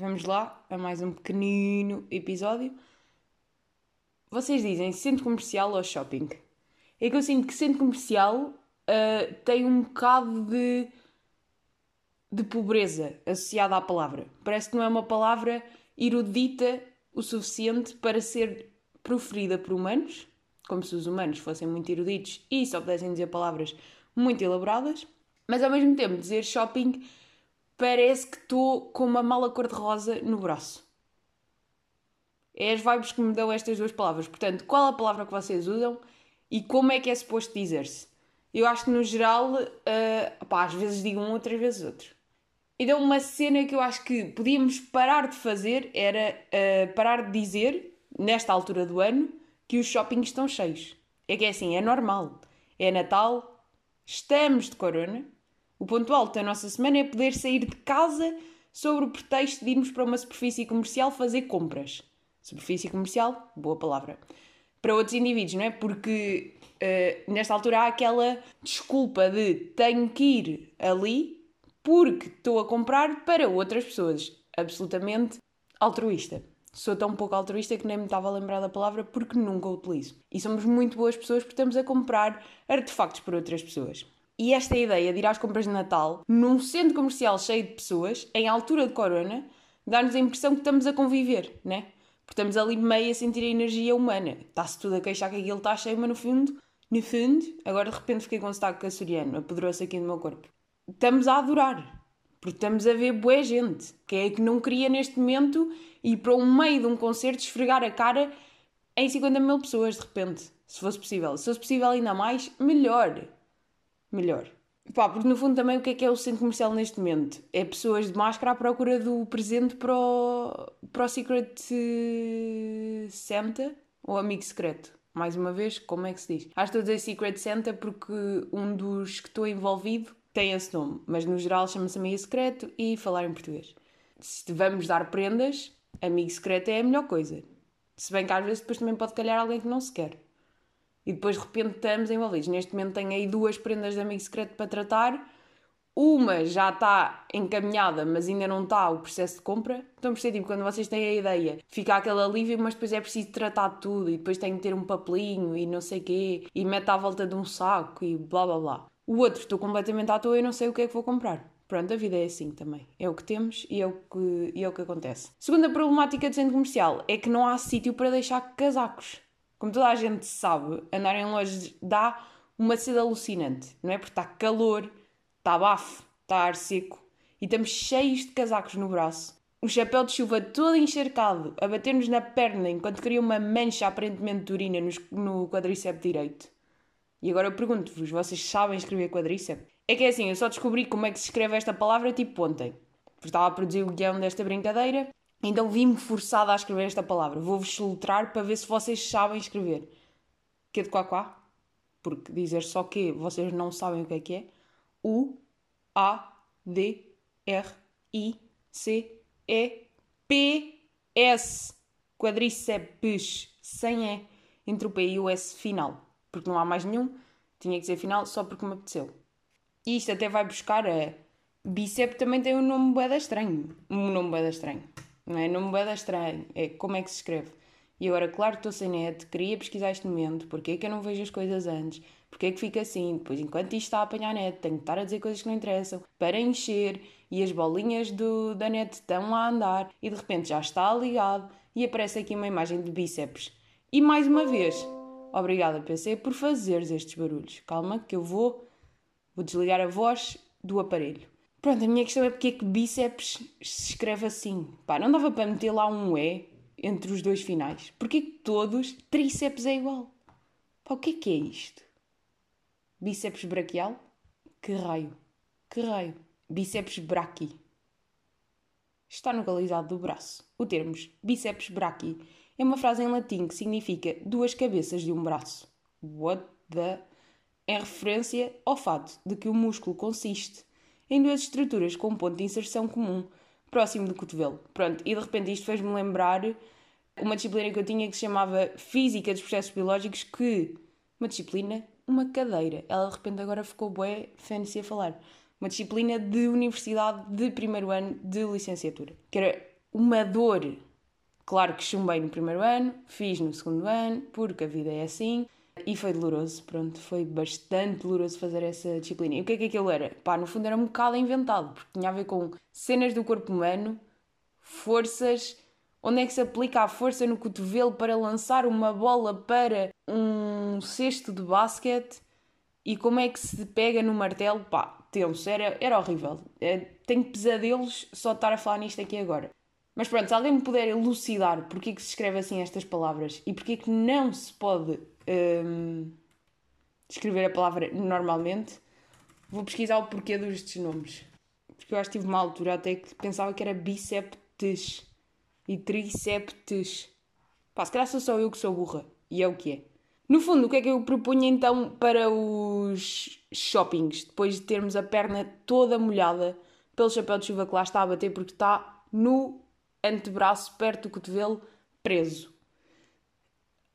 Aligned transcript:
vamos 0.00 0.24
lá 0.24 0.64
a 0.70 0.78
mais 0.78 1.02
um 1.02 1.12
pequenino 1.12 2.06
episódio. 2.10 2.72
Vocês 4.30 4.62
dizem 4.62 4.92
centro 4.92 5.22
comercial 5.22 5.72
ou 5.74 5.84
shopping? 5.84 6.30
É 6.98 7.10
que 7.10 7.16
eu 7.16 7.22
sinto 7.22 7.46
que 7.46 7.52
centro 7.52 7.78
comercial 7.78 8.46
uh, 8.46 9.34
tem 9.44 9.66
um 9.66 9.82
bocado 9.82 10.46
de, 10.46 10.88
de 12.32 12.42
pobreza 12.44 13.20
associada 13.26 13.76
à 13.76 13.80
palavra. 13.82 14.26
Parece 14.42 14.70
que 14.70 14.76
não 14.76 14.82
é 14.82 14.88
uma 14.88 15.02
palavra 15.02 15.62
erudita 15.98 16.82
o 17.12 17.22
suficiente 17.22 17.94
para 17.94 18.22
ser 18.22 18.72
proferida 19.02 19.58
por 19.58 19.74
humanos, 19.74 20.26
como 20.66 20.82
se 20.82 20.94
os 20.94 21.06
humanos 21.06 21.38
fossem 21.38 21.68
muito 21.68 21.92
eruditos 21.92 22.46
e 22.50 22.64
só 22.64 22.80
pudessem 22.80 23.10
dizer 23.10 23.26
palavras 23.26 23.76
muito 24.16 24.42
elaboradas, 24.42 25.06
mas 25.46 25.62
ao 25.62 25.70
mesmo 25.70 25.94
tempo 25.94 26.16
dizer 26.16 26.42
shopping 26.42 27.02
parece 27.80 28.26
que 28.26 28.36
estou 28.36 28.90
com 28.90 29.06
uma 29.06 29.22
mala 29.22 29.48
cor-de-rosa 29.48 30.20
no 30.20 30.36
braço. 30.36 30.86
É 32.54 32.74
as 32.74 32.80
vibes 32.80 33.10
que 33.10 33.22
me 33.22 33.32
dão 33.32 33.50
estas 33.50 33.78
duas 33.78 33.90
palavras. 33.90 34.28
Portanto, 34.28 34.64
qual 34.64 34.88
a 34.88 34.92
palavra 34.92 35.24
que 35.24 35.32
vocês 35.32 35.66
usam 35.66 35.98
e 36.50 36.62
como 36.62 36.92
é 36.92 37.00
que 37.00 37.08
é 37.08 37.14
suposto 37.14 37.54
dizer-se? 37.54 38.06
Eu 38.52 38.66
acho 38.66 38.84
que 38.84 38.90
no 38.90 39.02
geral, 39.02 39.54
uh, 39.54 40.46
às 40.50 40.74
vezes 40.74 41.02
digo 41.02 41.20
um, 41.20 41.32
outras 41.32 41.58
vezes 41.58 41.82
outro. 41.82 42.14
Então, 42.78 43.02
uma 43.02 43.18
cena 43.18 43.64
que 43.64 43.74
eu 43.74 43.80
acho 43.80 44.04
que 44.04 44.24
podíamos 44.24 44.78
parar 44.78 45.28
de 45.28 45.36
fazer 45.36 45.90
era 45.94 46.38
uh, 46.52 46.92
parar 46.92 47.30
de 47.30 47.40
dizer, 47.40 47.98
nesta 48.18 48.52
altura 48.52 48.84
do 48.84 49.00
ano, 49.00 49.30
que 49.66 49.78
os 49.78 49.86
shoppings 49.86 50.28
estão 50.28 50.46
cheios. 50.46 50.96
É 51.26 51.34
que 51.34 51.46
é 51.46 51.48
assim, 51.48 51.76
é 51.76 51.80
normal. 51.80 52.42
É 52.78 52.90
Natal, 52.90 53.64
estamos 54.04 54.68
de 54.68 54.76
corona, 54.76 55.24
o 55.80 55.86
ponto 55.86 56.14
alto 56.14 56.34
da 56.34 56.42
nossa 56.42 56.68
semana 56.68 56.98
é 56.98 57.04
poder 57.04 57.32
sair 57.32 57.60
de 57.60 57.74
casa 57.74 58.36
sobre 58.70 59.06
o 59.06 59.10
pretexto 59.10 59.64
de 59.64 59.70
irmos 59.70 59.90
para 59.90 60.04
uma 60.04 60.18
superfície 60.18 60.66
comercial 60.66 61.10
fazer 61.10 61.42
compras. 61.42 62.02
Superfície 62.42 62.90
comercial, 62.90 63.50
boa 63.56 63.76
palavra. 63.76 64.18
Para 64.82 64.94
outros 64.94 65.14
indivíduos, 65.14 65.54
não 65.54 65.64
é? 65.64 65.70
Porque 65.70 66.54
uh, 66.76 67.32
nesta 67.32 67.54
altura 67.54 67.80
há 67.80 67.86
aquela 67.86 68.38
desculpa 68.62 69.30
de 69.30 69.54
tenho 69.54 70.08
que 70.10 70.24
ir 70.24 70.74
ali 70.78 71.40
porque 71.82 72.26
estou 72.26 72.58
a 72.58 72.68
comprar 72.68 73.24
para 73.24 73.48
outras 73.48 73.84
pessoas. 73.84 74.36
Absolutamente 74.54 75.38
altruísta. 75.80 76.42
Sou 76.74 76.94
tão 76.94 77.16
pouco 77.16 77.34
altruísta 77.34 77.78
que 77.78 77.86
nem 77.86 77.96
me 77.96 78.04
estava 78.04 78.28
a 78.28 78.32
lembrar 78.32 78.60
da 78.60 78.68
palavra 78.68 79.02
porque 79.02 79.38
nunca 79.38 79.66
a 79.66 79.72
utilizo. 79.72 80.16
E 80.30 80.38
somos 80.38 80.64
muito 80.66 80.98
boas 80.98 81.16
pessoas 81.16 81.42
porque 81.42 81.54
estamos 81.54 81.76
a 81.76 81.82
comprar 81.82 82.44
artefactos 82.68 83.20
para 83.20 83.36
outras 83.36 83.62
pessoas. 83.62 84.06
E 84.40 84.54
esta 84.54 84.74
ideia 84.74 85.12
de 85.12 85.18
ir 85.18 85.26
às 85.26 85.36
compras 85.36 85.66
de 85.66 85.70
Natal, 85.70 86.22
num 86.26 86.58
centro 86.58 86.94
comercial 86.94 87.38
cheio 87.38 87.62
de 87.62 87.74
pessoas, 87.74 88.26
em 88.32 88.48
altura 88.48 88.86
de 88.86 88.94
corona, 88.94 89.44
dá-nos 89.86 90.14
a 90.14 90.18
impressão 90.18 90.52
que 90.54 90.62
estamos 90.62 90.86
a 90.86 90.94
conviver, 90.94 91.60
né? 91.62 91.88
Porque 92.24 92.40
estamos 92.40 92.56
ali 92.56 92.74
meio 92.74 93.10
a 93.10 93.14
sentir 93.14 93.44
a 93.44 93.48
energia 93.48 93.94
humana. 93.94 94.38
Está-se 94.40 94.78
tudo 94.78 94.94
a 94.94 95.00
queixar 95.02 95.28
que 95.28 95.36
aquilo 95.36 95.58
está 95.58 95.76
cheio, 95.76 95.98
mas 95.98 96.08
no 96.08 96.14
fundo, 96.14 96.56
no 96.90 97.02
fundo, 97.02 97.44
agora 97.66 97.90
de 97.90 97.96
repente 97.98 98.22
fiquei 98.22 98.38
com 98.38 98.48
um 98.48 98.52
sotaque 98.54 98.86
açoriano, 98.86 99.36
apoderou-se 99.36 99.84
aqui 99.84 100.00
no 100.00 100.06
meu 100.06 100.16
corpo. 100.16 100.48
Estamos 100.88 101.28
a 101.28 101.36
adorar. 101.36 102.02
Porque 102.40 102.56
estamos 102.56 102.86
a 102.86 102.94
ver 102.94 103.12
boa 103.12 103.42
gente. 103.42 103.92
Quem 104.06 104.20
é 104.20 104.30
que 104.30 104.40
não 104.40 104.58
queria 104.58 104.88
neste 104.88 105.18
momento 105.18 105.70
ir 106.02 106.16
para 106.16 106.34
o 106.34 106.46
meio 106.46 106.80
de 106.80 106.86
um 106.86 106.96
concerto 106.96 107.42
esfregar 107.42 107.84
a 107.84 107.90
cara 107.90 108.32
em 108.96 109.06
50 109.06 109.38
mil 109.38 109.58
pessoas 109.58 109.96
de 109.96 110.00
repente? 110.00 110.50
Se 110.66 110.80
fosse 110.80 110.98
possível. 110.98 111.36
Se 111.36 111.44
fosse 111.44 111.60
possível 111.60 111.90
ainda 111.90 112.14
mais, 112.14 112.50
melhor 112.58 113.28
melhor. 114.12 114.46
Pá, 114.94 115.08
porque 115.08 115.28
no 115.28 115.36
fundo 115.36 115.54
também 115.54 115.78
o 115.78 115.80
que 115.80 115.90
é 115.90 115.94
que 115.94 116.04
é 116.04 116.10
o 116.10 116.16
centro 116.16 116.40
comercial 116.40 116.74
neste 116.74 116.98
momento? 116.98 117.42
É 117.52 117.64
pessoas 117.64 118.10
de 118.10 118.18
máscara 118.18 118.52
à 118.52 118.54
procura 118.54 118.98
do 118.98 119.24
presente 119.26 119.76
para 119.76 119.96
o, 119.96 120.72
para 120.92 121.04
o 121.04 121.08
Secret 121.08 121.54
Santa 123.10 123.74
ou 124.02 124.18
amigo 124.18 124.42
secreto. 124.42 124.92
Mais 125.14 125.36
uma 125.36 125.52
vez, 125.52 125.78
como 125.78 126.06
é 126.06 126.12
que 126.12 126.20
se 126.20 126.36
diz? 126.36 126.48
Acho 126.56 126.72
que 126.72 126.78
estou 126.78 126.80
a 126.80 126.82
dizer 126.82 126.98
Secret 126.98 127.36
Santa 127.36 127.72
porque 127.72 128.12
um 128.52 128.74
dos 128.74 129.20
que 129.20 129.28
estou 129.28 129.46
envolvido 129.46 130.14
tem 130.32 130.52
esse 130.52 130.72
nome, 130.74 131.00
mas 131.06 131.24
no 131.24 131.38
geral 131.38 131.68
chama-se 131.68 131.98
amigo 131.98 132.18
secreto 132.18 132.70
e 132.78 132.96
falar 132.96 133.24
em 133.24 133.32
português. 133.32 133.74
Se 134.18 134.52
vamos 134.52 134.86
dar 134.86 135.10
prendas, 135.10 135.72
amigo 136.00 136.30
secreto 136.30 136.68
é 136.68 136.80
a 136.80 136.84
melhor 136.84 137.06
coisa. 137.06 137.42
Se 137.96 138.12
bem 138.12 138.26
que 138.26 138.32
às 138.32 138.44
vezes 138.44 138.60
depois 138.60 138.78
também 138.78 138.96
pode 138.96 139.14
calhar 139.14 139.38
alguém 139.38 139.60
que 139.60 139.68
não 139.68 139.80
se 139.80 139.92
quer 139.92 140.18
e 141.04 141.12
depois 141.12 141.36
de 141.36 141.42
repente 141.42 141.76
estamos 141.76 142.10
envolvidos. 142.10 142.48
Neste 142.48 142.72
momento 142.72 142.94
tenho 142.94 143.10
aí 143.10 143.26
duas 143.26 143.58
prendas 143.58 143.94
de 143.94 144.00
amigo 144.00 144.20
secreto 144.20 144.54
para 144.54 144.66
tratar. 144.66 145.30
Uma 145.94 146.44
já 146.44 146.70
está 146.70 147.26
encaminhada, 147.34 148.06
mas 148.06 148.28
ainda 148.28 148.46
não 148.46 148.62
está 148.62 148.88
o 148.88 149.00
processo 149.00 149.36
de 149.36 149.42
compra. 149.42 149.84
Então, 149.98 150.12
percebe, 150.12 150.38
tipo, 150.38 150.46
quando 150.46 150.62
vocês 150.62 150.88
têm 150.88 151.04
a 151.08 151.14
ideia, 151.14 151.58
fica 151.68 151.96
aquele 151.96 152.22
alívio, 152.22 152.58
mas 152.58 152.74
depois 152.74 152.92
é 152.92 153.00
preciso 153.00 153.32
tratar 153.32 153.68
tudo 153.80 154.08
e 154.08 154.16
depois 154.16 154.38
tem 154.38 154.56
que 154.56 154.62
ter 154.62 154.72
um 154.72 154.84
papelinho 154.84 155.56
e 155.56 155.66
não 155.66 155.80
sei 155.80 156.00
quê 156.00 156.46
e 156.54 156.64
mete 156.64 156.88
à 156.88 156.96
volta 156.96 157.26
de 157.26 157.34
um 157.34 157.44
saco 157.44 158.04
e 158.04 158.16
blá 158.16 158.46
blá 158.46 158.58
blá. 158.58 158.86
O 159.06 159.18
outro, 159.18 159.40
estou 159.40 159.58
completamente 159.58 160.10
à 160.10 160.18
toa 160.18 160.38
e 160.38 160.42
não 160.42 160.52
sei 160.52 160.68
o 160.68 160.72
que 160.72 160.82
é 160.82 160.86
que 160.86 160.94
vou 160.94 161.02
comprar. 161.02 161.50
Pronto, 161.66 161.92
a 161.92 161.96
vida 161.96 162.16
é 162.16 162.24
assim 162.24 162.50
também. 162.50 162.86
É 162.98 163.08
o 163.08 163.14
que 163.14 163.22
temos 163.24 163.66
e 163.68 163.80
é 163.80 163.86
o 163.86 163.92
que, 163.92 164.52
e 164.54 164.64
é 164.64 164.68
o 164.68 164.72
que 164.72 164.82
acontece. 164.82 165.30
Segunda 165.38 165.68
problemática 165.70 166.28
do 166.28 166.34
centro 166.34 166.52
comercial 166.52 167.04
é 167.06 167.16
que 167.16 167.28
não 167.28 167.46
há 167.46 167.58
sítio 167.58 167.92
para 167.92 168.10
deixar 168.10 168.40
casacos 168.56 169.20
como 169.60 169.70
toda 169.70 169.88
a 169.88 169.94
gente 169.94 170.24
sabe, 170.24 170.82
andar 170.90 171.14
em 171.14 171.26
lojas 171.26 171.74
dá 171.82 172.18
uma 172.58 172.78
sede 172.78 172.98
alucinante, 172.98 173.76
não 173.82 173.92
é? 173.92 173.98
Porque 173.98 174.10
está 174.10 174.24
calor, 174.24 174.90
está 175.36 175.58
bafo, 175.58 176.02
está 176.22 176.36
ar 176.38 176.56
seco 176.56 176.98
e 177.38 177.44
estamos 177.44 177.68
cheios 177.68 178.20
de 178.20 178.32
casacos 178.32 178.74
no 178.74 178.88
braço. 178.88 179.38
O 179.60 179.68
chapéu 179.68 180.02
de 180.02 180.12
chuva 180.12 180.40
todo 180.40 180.76
encharcado 180.76 181.54
a 181.60 181.68
bater-nos 181.68 182.08
na 182.08 182.22
perna 182.22 182.70
enquanto 182.70 183.02
cria 183.02 183.20
uma 183.20 183.38
mancha 183.38 183.86
aparentemente 183.86 184.44
de 184.44 184.52
urina 184.54 184.78
no 185.10 185.46
quadríceps 185.48 186.00
direito. 186.00 186.48
E 187.20 187.30
agora 187.30 187.48
eu 187.48 187.52
pergunto-vos, 187.52 188.10
vocês 188.10 188.42
sabem 188.42 188.78
escrever 188.78 189.10
quadríceps? 189.10 189.66
É 189.86 189.94
que 189.94 190.04
é 190.04 190.08
assim, 190.08 190.30
eu 190.30 190.36
só 190.36 190.48
descobri 190.48 190.86
como 190.86 191.04
é 191.04 191.10
que 191.10 191.18
se 191.18 191.26
escreve 191.26 191.54
esta 191.54 191.74
palavra 191.74 192.14
tipo 192.14 192.46
ontem. 192.46 192.72
Porque 193.16 193.28
estava 193.28 193.48
a 193.48 193.50
produzir 193.50 193.82
o 193.82 193.92
guião 193.92 194.18
desta 194.18 194.42
brincadeira 194.42 195.10
então 195.42 195.70
vi-me 195.70 195.96
forçada 195.96 196.52
a 196.52 196.56
escrever 196.56 196.84
esta 196.84 197.02
palavra. 197.02 197.40
Vou-vos 197.40 197.72
soltar 197.74 198.32
para 198.32 198.42
ver 198.42 198.56
se 198.56 198.66
vocês 198.66 199.08
sabem 199.08 199.38
escrever. 199.38 199.90
Que 200.72 200.82
de 200.82 200.90
quá 200.90 201.04
quá? 201.04 201.42
Porque 202.02 202.32
dizer 202.32 202.62
só 202.62 202.84
que 202.84 203.10
vocês 203.12 203.52
não 203.52 203.72
sabem 203.72 204.02
o 204.02 204.06
que 204.06 204.14
é 204.14 204.20
que 204.20 204.34
é. 204.34 204.46
U, 205.02 205.38
A, 205.94 206.36
D, 206.64 207.14
R, 207.46 207.68
I, 208.12 208.36
C, 208.70 209.22
E, 209.48 209.88
P, 210.28 210.78
S. 211.14 211.74
Quadríceps. 212.18 213.48
Sem 213.62 214.14
E. 214.14 214.26
Entre 214.66 214.86
o 214.86 214.90
P 214.90 215.08
e 215.08 215.18
o 215.18 215.28
S 215.28 215.54
final. 215.56 216.04
Porque 216.30 216.50
não 216.50 216.58
há 216.58 216.64
mais 216.64 216.84
nenhum. 216.84 217.14
Tinha 217.58 217.80
que 217.80 217.86
ser 217.86 217.96
final 217.96 218.26
só 218.26 218.44
porque 218.44 218.64
me 218.64 218.74
apeteceu. 218.74 219.10
E 219.86 219.96
isto 219.96 220.12
até 220.12 220.28
vai 220.28 220.44
buscar 220.44 220.86
a... 220.86 221.14
Bíceps 221.64 222.16
também 222.16 222.40
tem 222.42 222.54
um 222.54 222.62
nome 222.62 222.92
boeda 222.92 223.16
estranho. 223.16 223.74
Um 223.88 224.10
nome 224.10 224.30
boeda 224.30 224.48
estranho 224.48 224.82
não 225.30 225.38
é? 225.38 225.48
Não 225.48 225.66
me 225.66 225.72
bada 225.72 225.94
estranho, 225.94 226.44
é 226.54 226.68
como 226.68 226.96
é 226.96 227.02
que 227.02 227.10
se 227.10 227.18
escreve. 227.18 227.52
E 228.00 228.08
agora, 228.08 228.28
claro 228.28 228.52
que 228.52 228.60
estou 228.60 228.72
sem 228.72 228.88
net, 228.88 229.26
queria 229.26 229.56
pesquisar 229.56 229.90
este 229.90 230.06
momento, 230.06 230.46
porque 230.46 230.72
é 230.72 230.76
que 230.76 230.86
eu 230.86 230.90
não 230.90 231.02
vejo 231.02 231.22
as 231.22 231.30
coisas 231.30 231.66
antes, 231.66 232.02
porque 232.30 232.46
é 232.46 232.52
que 232.52 232.58
fica 232.58 232.80
assim, 232.80 233.18
depois 233.18 233.38
enquanto 233.38 233.74
isto 233.74 233.84
está 233.86 233.98
a 233.98 234.02
apanhar 234.02 234.34
net, 234.34 234.58
tenho 234.58 234.76
que 234.76 234.82
estar 234.82 234.98
a 234.98 235.04
dizer 235.04 235.20
coisas 235.20 235.42
que 235.42 235.48
não 235.48 235.54
interessam, 235.54 236.02
para 236.18 236.40
encher, 236.40 237.00
e 237.30 237.42
as 237.42 237.52
bolinhas 237.52 238.10
do, 238.10 238.54
da 238.54 238.68
net 238.68 238.94
estão 238.94 239.34
a 239.34 239.48
andar, 239.48 239.90
e 240.02 240.10
de 240.10 240.16
repente 240.16 240.48
já 240.48 240.60
está 240.60 240.92
ligado, 240.94 241.52
e 241.76 241.84
aparece 241.84 242.18
aqui 242.18 242.34
uma 242.34 242.46
imagem 242.46 242.80
de 242.80 242.90
bíceps. 242.90 243.52
E 243.92 244.00
mais 244.00 244.26
uma 244.26 244.46
vez, 244.46 244.74
obrigada 245.32 245.80
PC 245.80 246.16
por 246.16 246.32
fazeres 246.32 246.90
estes 246.90 247.14
barulhos. 247.14 247.60
Calma 247.66 247.98
que 248.00 248.16
eu 248.16 248.22
vou, 248.22 248.66
vou 249.34 249.44
desligar 249.44 249.80
a 249.80 249.86
voz 249.86 250.38
do 250.64 250.80
aparelho. 250.80 251.29
Pronto, 251.60 251.84
a 251.84 251.88
minha 251.88 252.04
questão 252.04 252.24
é 252.24 252.30
porque 252.30 252.48
é 252.48 252.52
que 252.52 252.64
bíceps 252.64 253.38
se 253.60 253.92
escreve 253.92 254.26
assim. 254.26 254.66
Pá, 254.86 254.98
não 254.98 255.12
dava 255.12 255.30
para 255.30 255.50
meter 255.50 255.70
lá 255.70 255.86
um 255.86 256.16
E 256.16 256.48
entre 256.78 257.12
os 257.12 257.20
dois 257.20 257.42
finais. 257.42 257.92
Porquê 257.98 258.22
que 258.22 258.30
todos 258.38 258.92
tríceps 259.10 259.66
é 259.66 259.76
igual? 259.76 260.10
Pá, 260.82 260.94
o 260.94 260.98
que 260.98 261.10
é 261.10 261.12
que 261.12 261.30
é 261.30 261.34
isto? 261.34 261.82
Bíceps 262.98 263.44
braquial? 263.44 263.98
Que 264.62 264.72
raio? 264.72 265.14
Que 265.68 265.82
raio? 265.82 266.14
Bíceps 266.48 266.98
braqui. 266.98 267.50
Está 269.08 269.32
no 269.32 269.40
localizado 269.40 269.88
do 269.88 269.98
braço. 269.98 270.42
O 270.56 270.64
termo 270.64 270.94
bíceps 271.22 271.68
braqui 271.68 272.16
é 272.58 272.64
uma 272.64 272.78
frase 272.78 273.02
em 273.02 273.08
latim 273.08 273.46
que 273.46 273.54
significa 273.54 274.16
duas 274.24 274.54
cabeças 274.54 275.02
de 275.02 275.12
um 275.12 275.22
braço. 275.22 275.70
What 276.02 276.42
the... 276.70 277.02
Em 277.66 277.78
referência 277.78 278.54
ao 278.64 278.76
fato 278.76 279.20
de 279.24 279.36
que 279.36 279.48
o 279.48 279.54
músculo 279.54 279.94
consiste 279.94 280.64
em 281.10 281.22
duas 281.22 281.40
estruturas 281.40 281.96
com 281.96 282.08
um 282.08 282.16
ponto 282.16 282.36
de 282.36 282.44
inserção 282.44 282.86
comum, 282.86 283.24
próximo 283.70 284.06
do 284.06 284.14
cotovelo. 284.14 284.60
Pronto, 284.72 285.02
e 285.04 285.14
de 285.14 285.20
repente 285.20 285.52
isto 285.52 285.66
fez-me 285.66 285.92
lembrar 285.92 286.42
uma 287.20 287.36
disciplina 287.36 287.70
que 287.72 287.78
eu 287.78 287.84
tinha 287.84 288.08
que 288.08 288.14
se 288.14 288.20
chamava 288.20 288.70
Física 288.76 289.32
dos 289.32 289.42
Processos 289.42 289.72
Biológicos, 289.72 290.22
que. 290.22 290.74
Uma 291.18 291.28
disciplina, 291.28 291.84
uma 292.06 292.30
cadeira. 292.30 292.82
Ela 292.88 293.08
de 293.08 293.16
repente 293.16 293.42
agora 293.42 293.62
ficou 293.62 293.90
bué 293.90 294.30
fancy 294.38 294.80
a 294.80 294.84
falar. 294.84 295.20
Uma 295.60 295.68
disciplina 295.68 296.18
de 296.18 296.48
universidade 296.48 297.30
de 297.34 297.50
primeiro 297.50 297.90
ano 297.90 298.18
de 298.24 298.42
licenciatura. 298.44 299.12
Que 299.30 299.38
era 299.38 299.68
uma 299.92 300.24
dor. 300.24 300.76
Claro 301.44 301.74
que 301.74 301.84
chumbei 301.84 302.20
no 302.20 302.30
primeiro 302.30 302.62
ano, 302.62 302.94
fiz 303.06 303.38
no 303.38 303.52
segundo 303.52 303.86
ano, 303.86 304.22
porque 304.32 304.64
a 304.64 304.66
vida 304.66 304.90
é 304.90 305.02
assim. 305.02 305.46
E 305.86 305.96
foi 305.96 306.12
doloroso, 306.12 306.62
pronto, 306.64 306.98
foi 306.98 307.24
bastante 307.24 308.02
doloroso 308.02 308.38
fazer 308.38 308.62
essa 308.62 309.00
disciplina. 309.00 309.36
E 309.36 309.40
o 309.40 309.44
que 309.44 309.52
é 309.52 309.56
que 309.56 309.64
aquilo 309.64 309.90
era? 309.90 310.10
Pá, 310.22 310.36
no 310.36 310.46
fundo 310.46 310.66
era 310.66 310.76
um 310.76 310.84
bocado 310.84 311.16
inventado, 311.16 311.72
porque 311.72 311.90
tinha 311.94 312.10
a 312.10 312.12
ver 312.12 312.24
com 312.24 312.50
cenas 312.72 313.14
do 313.14 313.24
corpo 313.24 313.52
humano, 313.52 313.98
forças, 314.60 315.56
onde 316.02 316.22
é 316.22 316.26
que 316.26 316.32
se 316.32 316.40
aplica 316.40 316.82
a 316.82 316.88
força 316.88 317.26
no 317.26 317.36
cotovelo 317.36 317.92
para 317.92 318.16
lançar 318.16 318.66
uma 318.66 318.92
bola 318.92 319.34
para 319.34 319.90
um 320.08 320.80
cesto 320.80 321.32
de 321.32 321.42
basquete 321.42 322.20
e 322.84 322.96
como 322.96 323.20
é 323.20 323.28
que 323.28 323.38
se 323.38 323.66
pega 323.66 324.02
no 324.02 324.14
martelo, 324.14 324.60
pá, 324.60 324.98
tenso, 325.10 325.48
era, 325.48 325.76
era 325.80 325.98
horrível. 325.98 326.40
É, 326.60 326.78
tenho 327.06 327.24
pesadelos 327.24 328.08
só 328.12 328.32
de 328.32 328.38
estar 328.38 328.52
a 328.52 328.56
falar 328.56 328.78
nisto 328.78 329.00
aqui 329.00 329.16
agora. 329.16 329.50
Mas 329.94 330.08
pronto, 330.08 330.28
se 330.28 330.34
alguém 330.34 330.52
me 330.52 330.62
puder 330.62 330.88
elucidar 330.88 331.66
porque 331.68 331.90
é 331.90 331.94
que 331.94 332.02
se 332.02 332.10
escreve 332.10 332.38
assim 332.38 332.62
estas 332.62 332.84
palavras 332.84 333.42
e 333.44 333.52
porque 333.52 333.72
é 333.72 333.76
que 333.76 333.90
não 333.90 334.32
se 334.32 334.52
pode 334.52 334.98
hum, 335.28 336.12
escrever 337.08 337.44
a 337.44 337.50
palavra 337.50 337.90
normalmente, 337.92 338.80
vou 339.48 339.64
pesquisar 339.64 339.98
o 339.98 340.06
porquê 340.06 340.38
destes 340.38 340.80
nomes. 340.82 341.24
Porque 341.76 341.94
eu 341.94 341.98
acho 341.98 342.10
que 342.10 342.18
tive 342.18 342.28
uma 342.28 342.38
altura 342.38 342.74
até 342.74 342.94
que 342.94 343.14
pensava 343.14 343.52
que 343.54 343.62
era 343.62 343.74
biceptes 343.74 345.06
e 345.66 345.76
triceptes. 345.76 347.08
Pá, 347.74 347.84
se 347.84 347.92
calhar 347.92 348.06
sou 348.06 348.20
só 348.20 348.38
eu 348.38 348.50
que 348.50 348.58
sou 348.58 348.72
burra. 348.74 349.04
E 349.30 349.42
é 349.42 349.48
o 349.48 349.56
que 349.56 349.72
é. 349.72 349.82
No 350.28 350.40
fundo, 350.40 350.66
o 350.66 350.70
que 350.70 350.76
é 350.76 350.82
que 350.82 350.88
eu 350.88 351.02
propunha 351.02 351.48
então 351.48 351.90
para 351.90 352.30
os 352.30 353.40
shoppings, 353.52 354.24
depois 354.24 354.56
de 354.56 354.60
termos 354.62 354.94
a 354.94 355.02
perna 355.02 355.44
toda 355.66 355.98
molhada 355.98 356.56
pelo 356.94 357.10
chapéu 357.10 357.38
de 357.38 357.46
chuva 357.46 357.66
que 357.66 357.74
lá 357.74 357.82
está 357.82 358.02
a 358.02 358.06
bater, 358.06 358.30
porque 358.30 358.52
está 358.52 359.02
no 359.12 359.60
antebraço, 360.04 360.76
perto 360.76 361.08
do 361.08 361.10
cotovelo, 361.10 361.60
preso? 362.02 362.52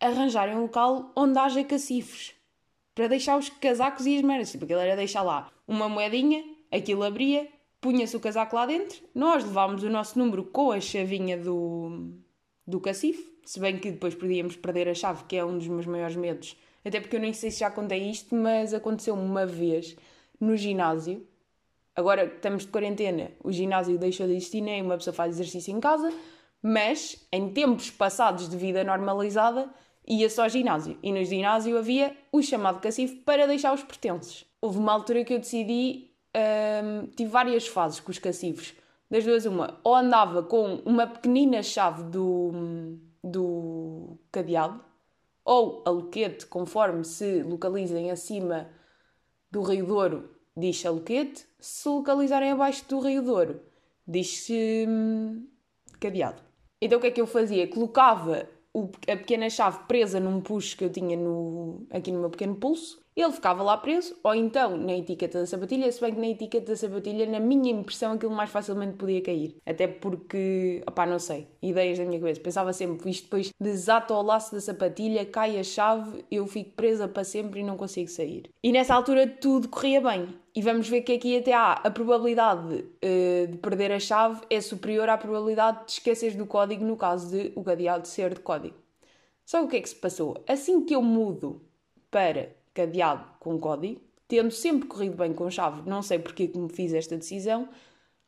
Arranjarem 0.06 0.56
um 0.56 0.64
local 0.64 1.12
onde 1.16 1.38
haja 1.38 1.64
cacifres 1.64 2.34
para 2.94 3.08
deixar 3.08 3.38
os 3.38 3.50
casacos 3.50 4.06
e 4.06 4.18
as 4.18 4.22
merdas. 4.22 4.52
Tipo, 4.52 4.66
aquilo 4.66 4.80
era 4.80 4.96
deixar 4.96 5.22
lá 5.22 5.52
uma 5.68 5.90
moedinha, 5.90 6.44
aquilo 6.72 7.04
abria, 7.04 7.48
punha-se 7.82 8.16
o 8.16 8.20
casaco 8.20 8.56
lá 8.56 8.66
dentro, 8.66 9.00
nós 9.14 9.44
levámos 9.44 9.84
o 9.84 9.90
nosso 9.90 10.18
número 10.18 10.44
com 10.44 10.72
a 10.72 10.80
chavinha 10.80 11.38
do, 11.38 12.14
do 12.66 12.80
cacife 12.80 13.36
se 13.46 13.60
bem 13.60 13.78
que 13.78 13.92
depois 13.92 14.16
podíamos 14.16 14.56
perder 14.56 14.90
a 14.90 14.94
chave, 14.94 15.24
que 15.26 15.38
é 15.38 15.46
um 15.46 15.58
dos 15.58 15.68
meus 15.68 15.86
maiores 15.86 16.16
medos. 16.16 16.58
Até 16.84 17.00
porque 17.00 17.16
eu 17.16 17.20
nem 17.20 17.32
sei 17.32 17.52
se 17.52 17.60
já 17.60 17.70
contei 17.70 18.10
isto, 18.10 18.36
mas 18.36 18.74
aconteceu 18.74 19.14
uma 19.14 19.46
vez 19.46 19.96
no 20.40 20.58
ginásio. 20.58 21.26
Agora 21.96 22.28
que 22.28 22.36
estamos 22.38 22.64
de 22.66 22.72
quarentena, 22.72 23.32
o 23.44 23.52
ginásio 23.52 23.98
deixou 23.98 24.28
de 24.28 24.34
existir, 24.34 24.62
nem 24.62 24.82
uma 24.82 24.98
pessoa 24.98 25.14
faz 25.14 25.36
exercício 25.36 25.74
em 25.76 25.80
casa, 25.80 26.12
mas 26.62 27.26
em 27.32 27.50
tempos 27.50 27.92
passados 27.92 28.50
de 28.50 28.58
vida 28.58 28.84
normalizada, 28.84 29.70
ia 30.08 30.30
só 30.30 30.44
ao 30.44 30.50
ginásio. 30.50 30.98
E 31.02 31.12
no 31.12 31.24
ginásio 31.24 31.78
havia 31.78 32.16
o 32.32 32.42
chamado 32.42 32.80
cacifo 32.80 33.18
para 33.24 33.48
deixar 33.48 33.74
os 33.74 33.84
pertences. 33.84 34.46
Houve 34.62 34.78
uma 34.78 34.94
altura 34.94 35.24
que 35.24 35.34
eu 35.34 35.40
decidi, 35.40 36.12
hum, 36.36 37.08
tive 37.16 37.30
várias 37.30 37.68
fases 37.68 38.00
com 38.00 38.12
os 38.12 38.20
cacifos. 38.20 38.74
Das 39.10 39.24
duas, 39.24 39.46
uma, 39.46 39.80
ou 39.84 39.96
andava 39.96 40.44
com 40.44 40.82
uma 40.86 41.06
pequenina 41.06 41.62
chave 41.62 42.04
do, 42.04 42.98
do 43.24 44.18
cadeado, 44.32 44.84
ou 45.44 45.84
aloquete, 45.86 46.48
conforme 46.48 47.04
se 47.04 47.44
localizem 47.44 48.10
acima 48.10 48.68
do 49.52 49.62
Rio 49.62 49.86
Douro, 49.86 50.30
diz 50.58 50.84
aloquete, 50.86 51.46
se 51.60 51.88
localizarem 51.88 52.52
abaixo 52.52 52.84
do 52.90 53.00
Rio 53.00 53.22
Douro, 53.22 53.62
diz-se 54.08 54.86
hum, 54.90 55.48
cadeado. 56.00 56.42
Então 56.82 56.98
o 56.98 57.02
que 57.02 57.08
é 57.08 57.12
que 57.12 57.22
eu 57.22 57.28
fazia? 57.28 57.68
Colocava 57.68 58.50
o, 58.76 58.92
a 59.10 59.16
pequena 59.18 59.50
chave 59.50 59.86
presa 59.88 60.20
num 60.20 60.42
puxo 60.42 60.76
que 60.78 60.84
eu 60.84 60.92
tinha 60.92 61.16
no, 61.16 61.88
aqui 61.90 62.12
no 62.12 62.20
meu 62.20 62.30
pequeno 62.30 62.56
pulso, 62.56 63.05
ele 63.22 63.32
ficava 63.32 63.64
lá 63.64 63.78
preso, 63.78 64.16
ou 64.24 64.36
então 64.36 64.76
na 64.78 64.94
etiqueta 64.94 65.40
da 65.40 65.46
sapatilha, 65.46 65.92
se 65.92 66.02
bem 66.02 66.14
que 66.14 66.20
na 66.20 66.28
etiqueta 66.28 66.72
da 66.72 66.76
sapatilha, 66.76 67.26
na 67.26 67.40
minha 67.40 67.72
impressão, 67.72 68.14
aquilo 68.14 68.34
mais 68.34 68.50
facilmente 68.50 68.98
podia 68.98 69.22
cair. 69.22 69.56
Até 69.66 69.88
porque, 69.88 70.84
opá, 70.88 71.06
não 71.06 71.20
sei, 71.20 71.48
ideias 71.62 71.98
da 71.98 72.06
minha 72.06 72.20
cabeça. 72.20 72.42
Pensava 72.42 72.74
sempre, 72.74 73.10
isto 73.10 73.24
depois 73.24 73.52
desata 73.60 74.14
o 74.14 74.22
laço 74.22 74.54
da 74.54 74.60
sapatilha, 74.60 75.26
cai 75.26 75.58
a 75.58 75.64
chave, 75.64 76.26
eu 76.30 76.46
fico 76.46 76.72
presa 76.72 77.08
para 77.08 77.24
sempre 77.24 77.62
e 77.62 77.64
não 77.64 77.78
consigo 77.78 78.10
sair. 78.10 78.50
E 78.62 78.72
nessa 78.72 78.94
altura 78.94 79.28
tudo 79.28 79.70
corria 79.70 80.02
bem. 80.02 80.28
E 80.54 80.62
vamos 80.62 80.88
ver 80.88 81.02
que 81.02 81.14
aqui 81.14 81.38
até 81.38 81.54
há 81.54 81.74
a 81.74 81.92
probabilidade 81.92 82.76
uh, 82.76 83.48
de 83.48 83.58
perder 83.58 83.92
a 83.92 84.00
chave 84.00 84.42
é 84.50 84.62
superior 84.62 85.10
à 85.10 85.18
probabilidade 85.18 85.86
de 85.86 85.92
esquecer 85.94 86.36
do 86.36 86.46
código 86.46 86.84
no 86.86 86.96
caso 86.96 87.30
de 87.30 87.52
o 87.56 87.64
cadeado 87.64 88.08
ser 88.08 88.34
de 88.34 88.40
código. 88.40 88.76
Só 89.46 89.64
o 89.64 89.68
que 89.68 89.78
é 89.78 89.82
que 89.82 89.90
se 89.90 89.96
passou? 89.96 90.44
Assim 90.48 90.84
que 90.86 90.96
eu 90.96 91.02
mudo 91.02 91.62
para 92.10 92.56
cadeado 92.76 93.26
com 93.40 93.58
código, 93.58 94.00
tendo 94.28 94.52
sempre 94.52 94.88
corrido 94.88 95.16
bem 95.16 95.34
com 95.34 95.50
chave, 95.50 95.90
não 95.90 96.04
sei 96.04 96.20
porque 96.20 96.48
que 96.48 96.58
me 96.58 96.70
fiz 96.70 96.94
esta 96.94 97.18
decisão, 97.18 97.68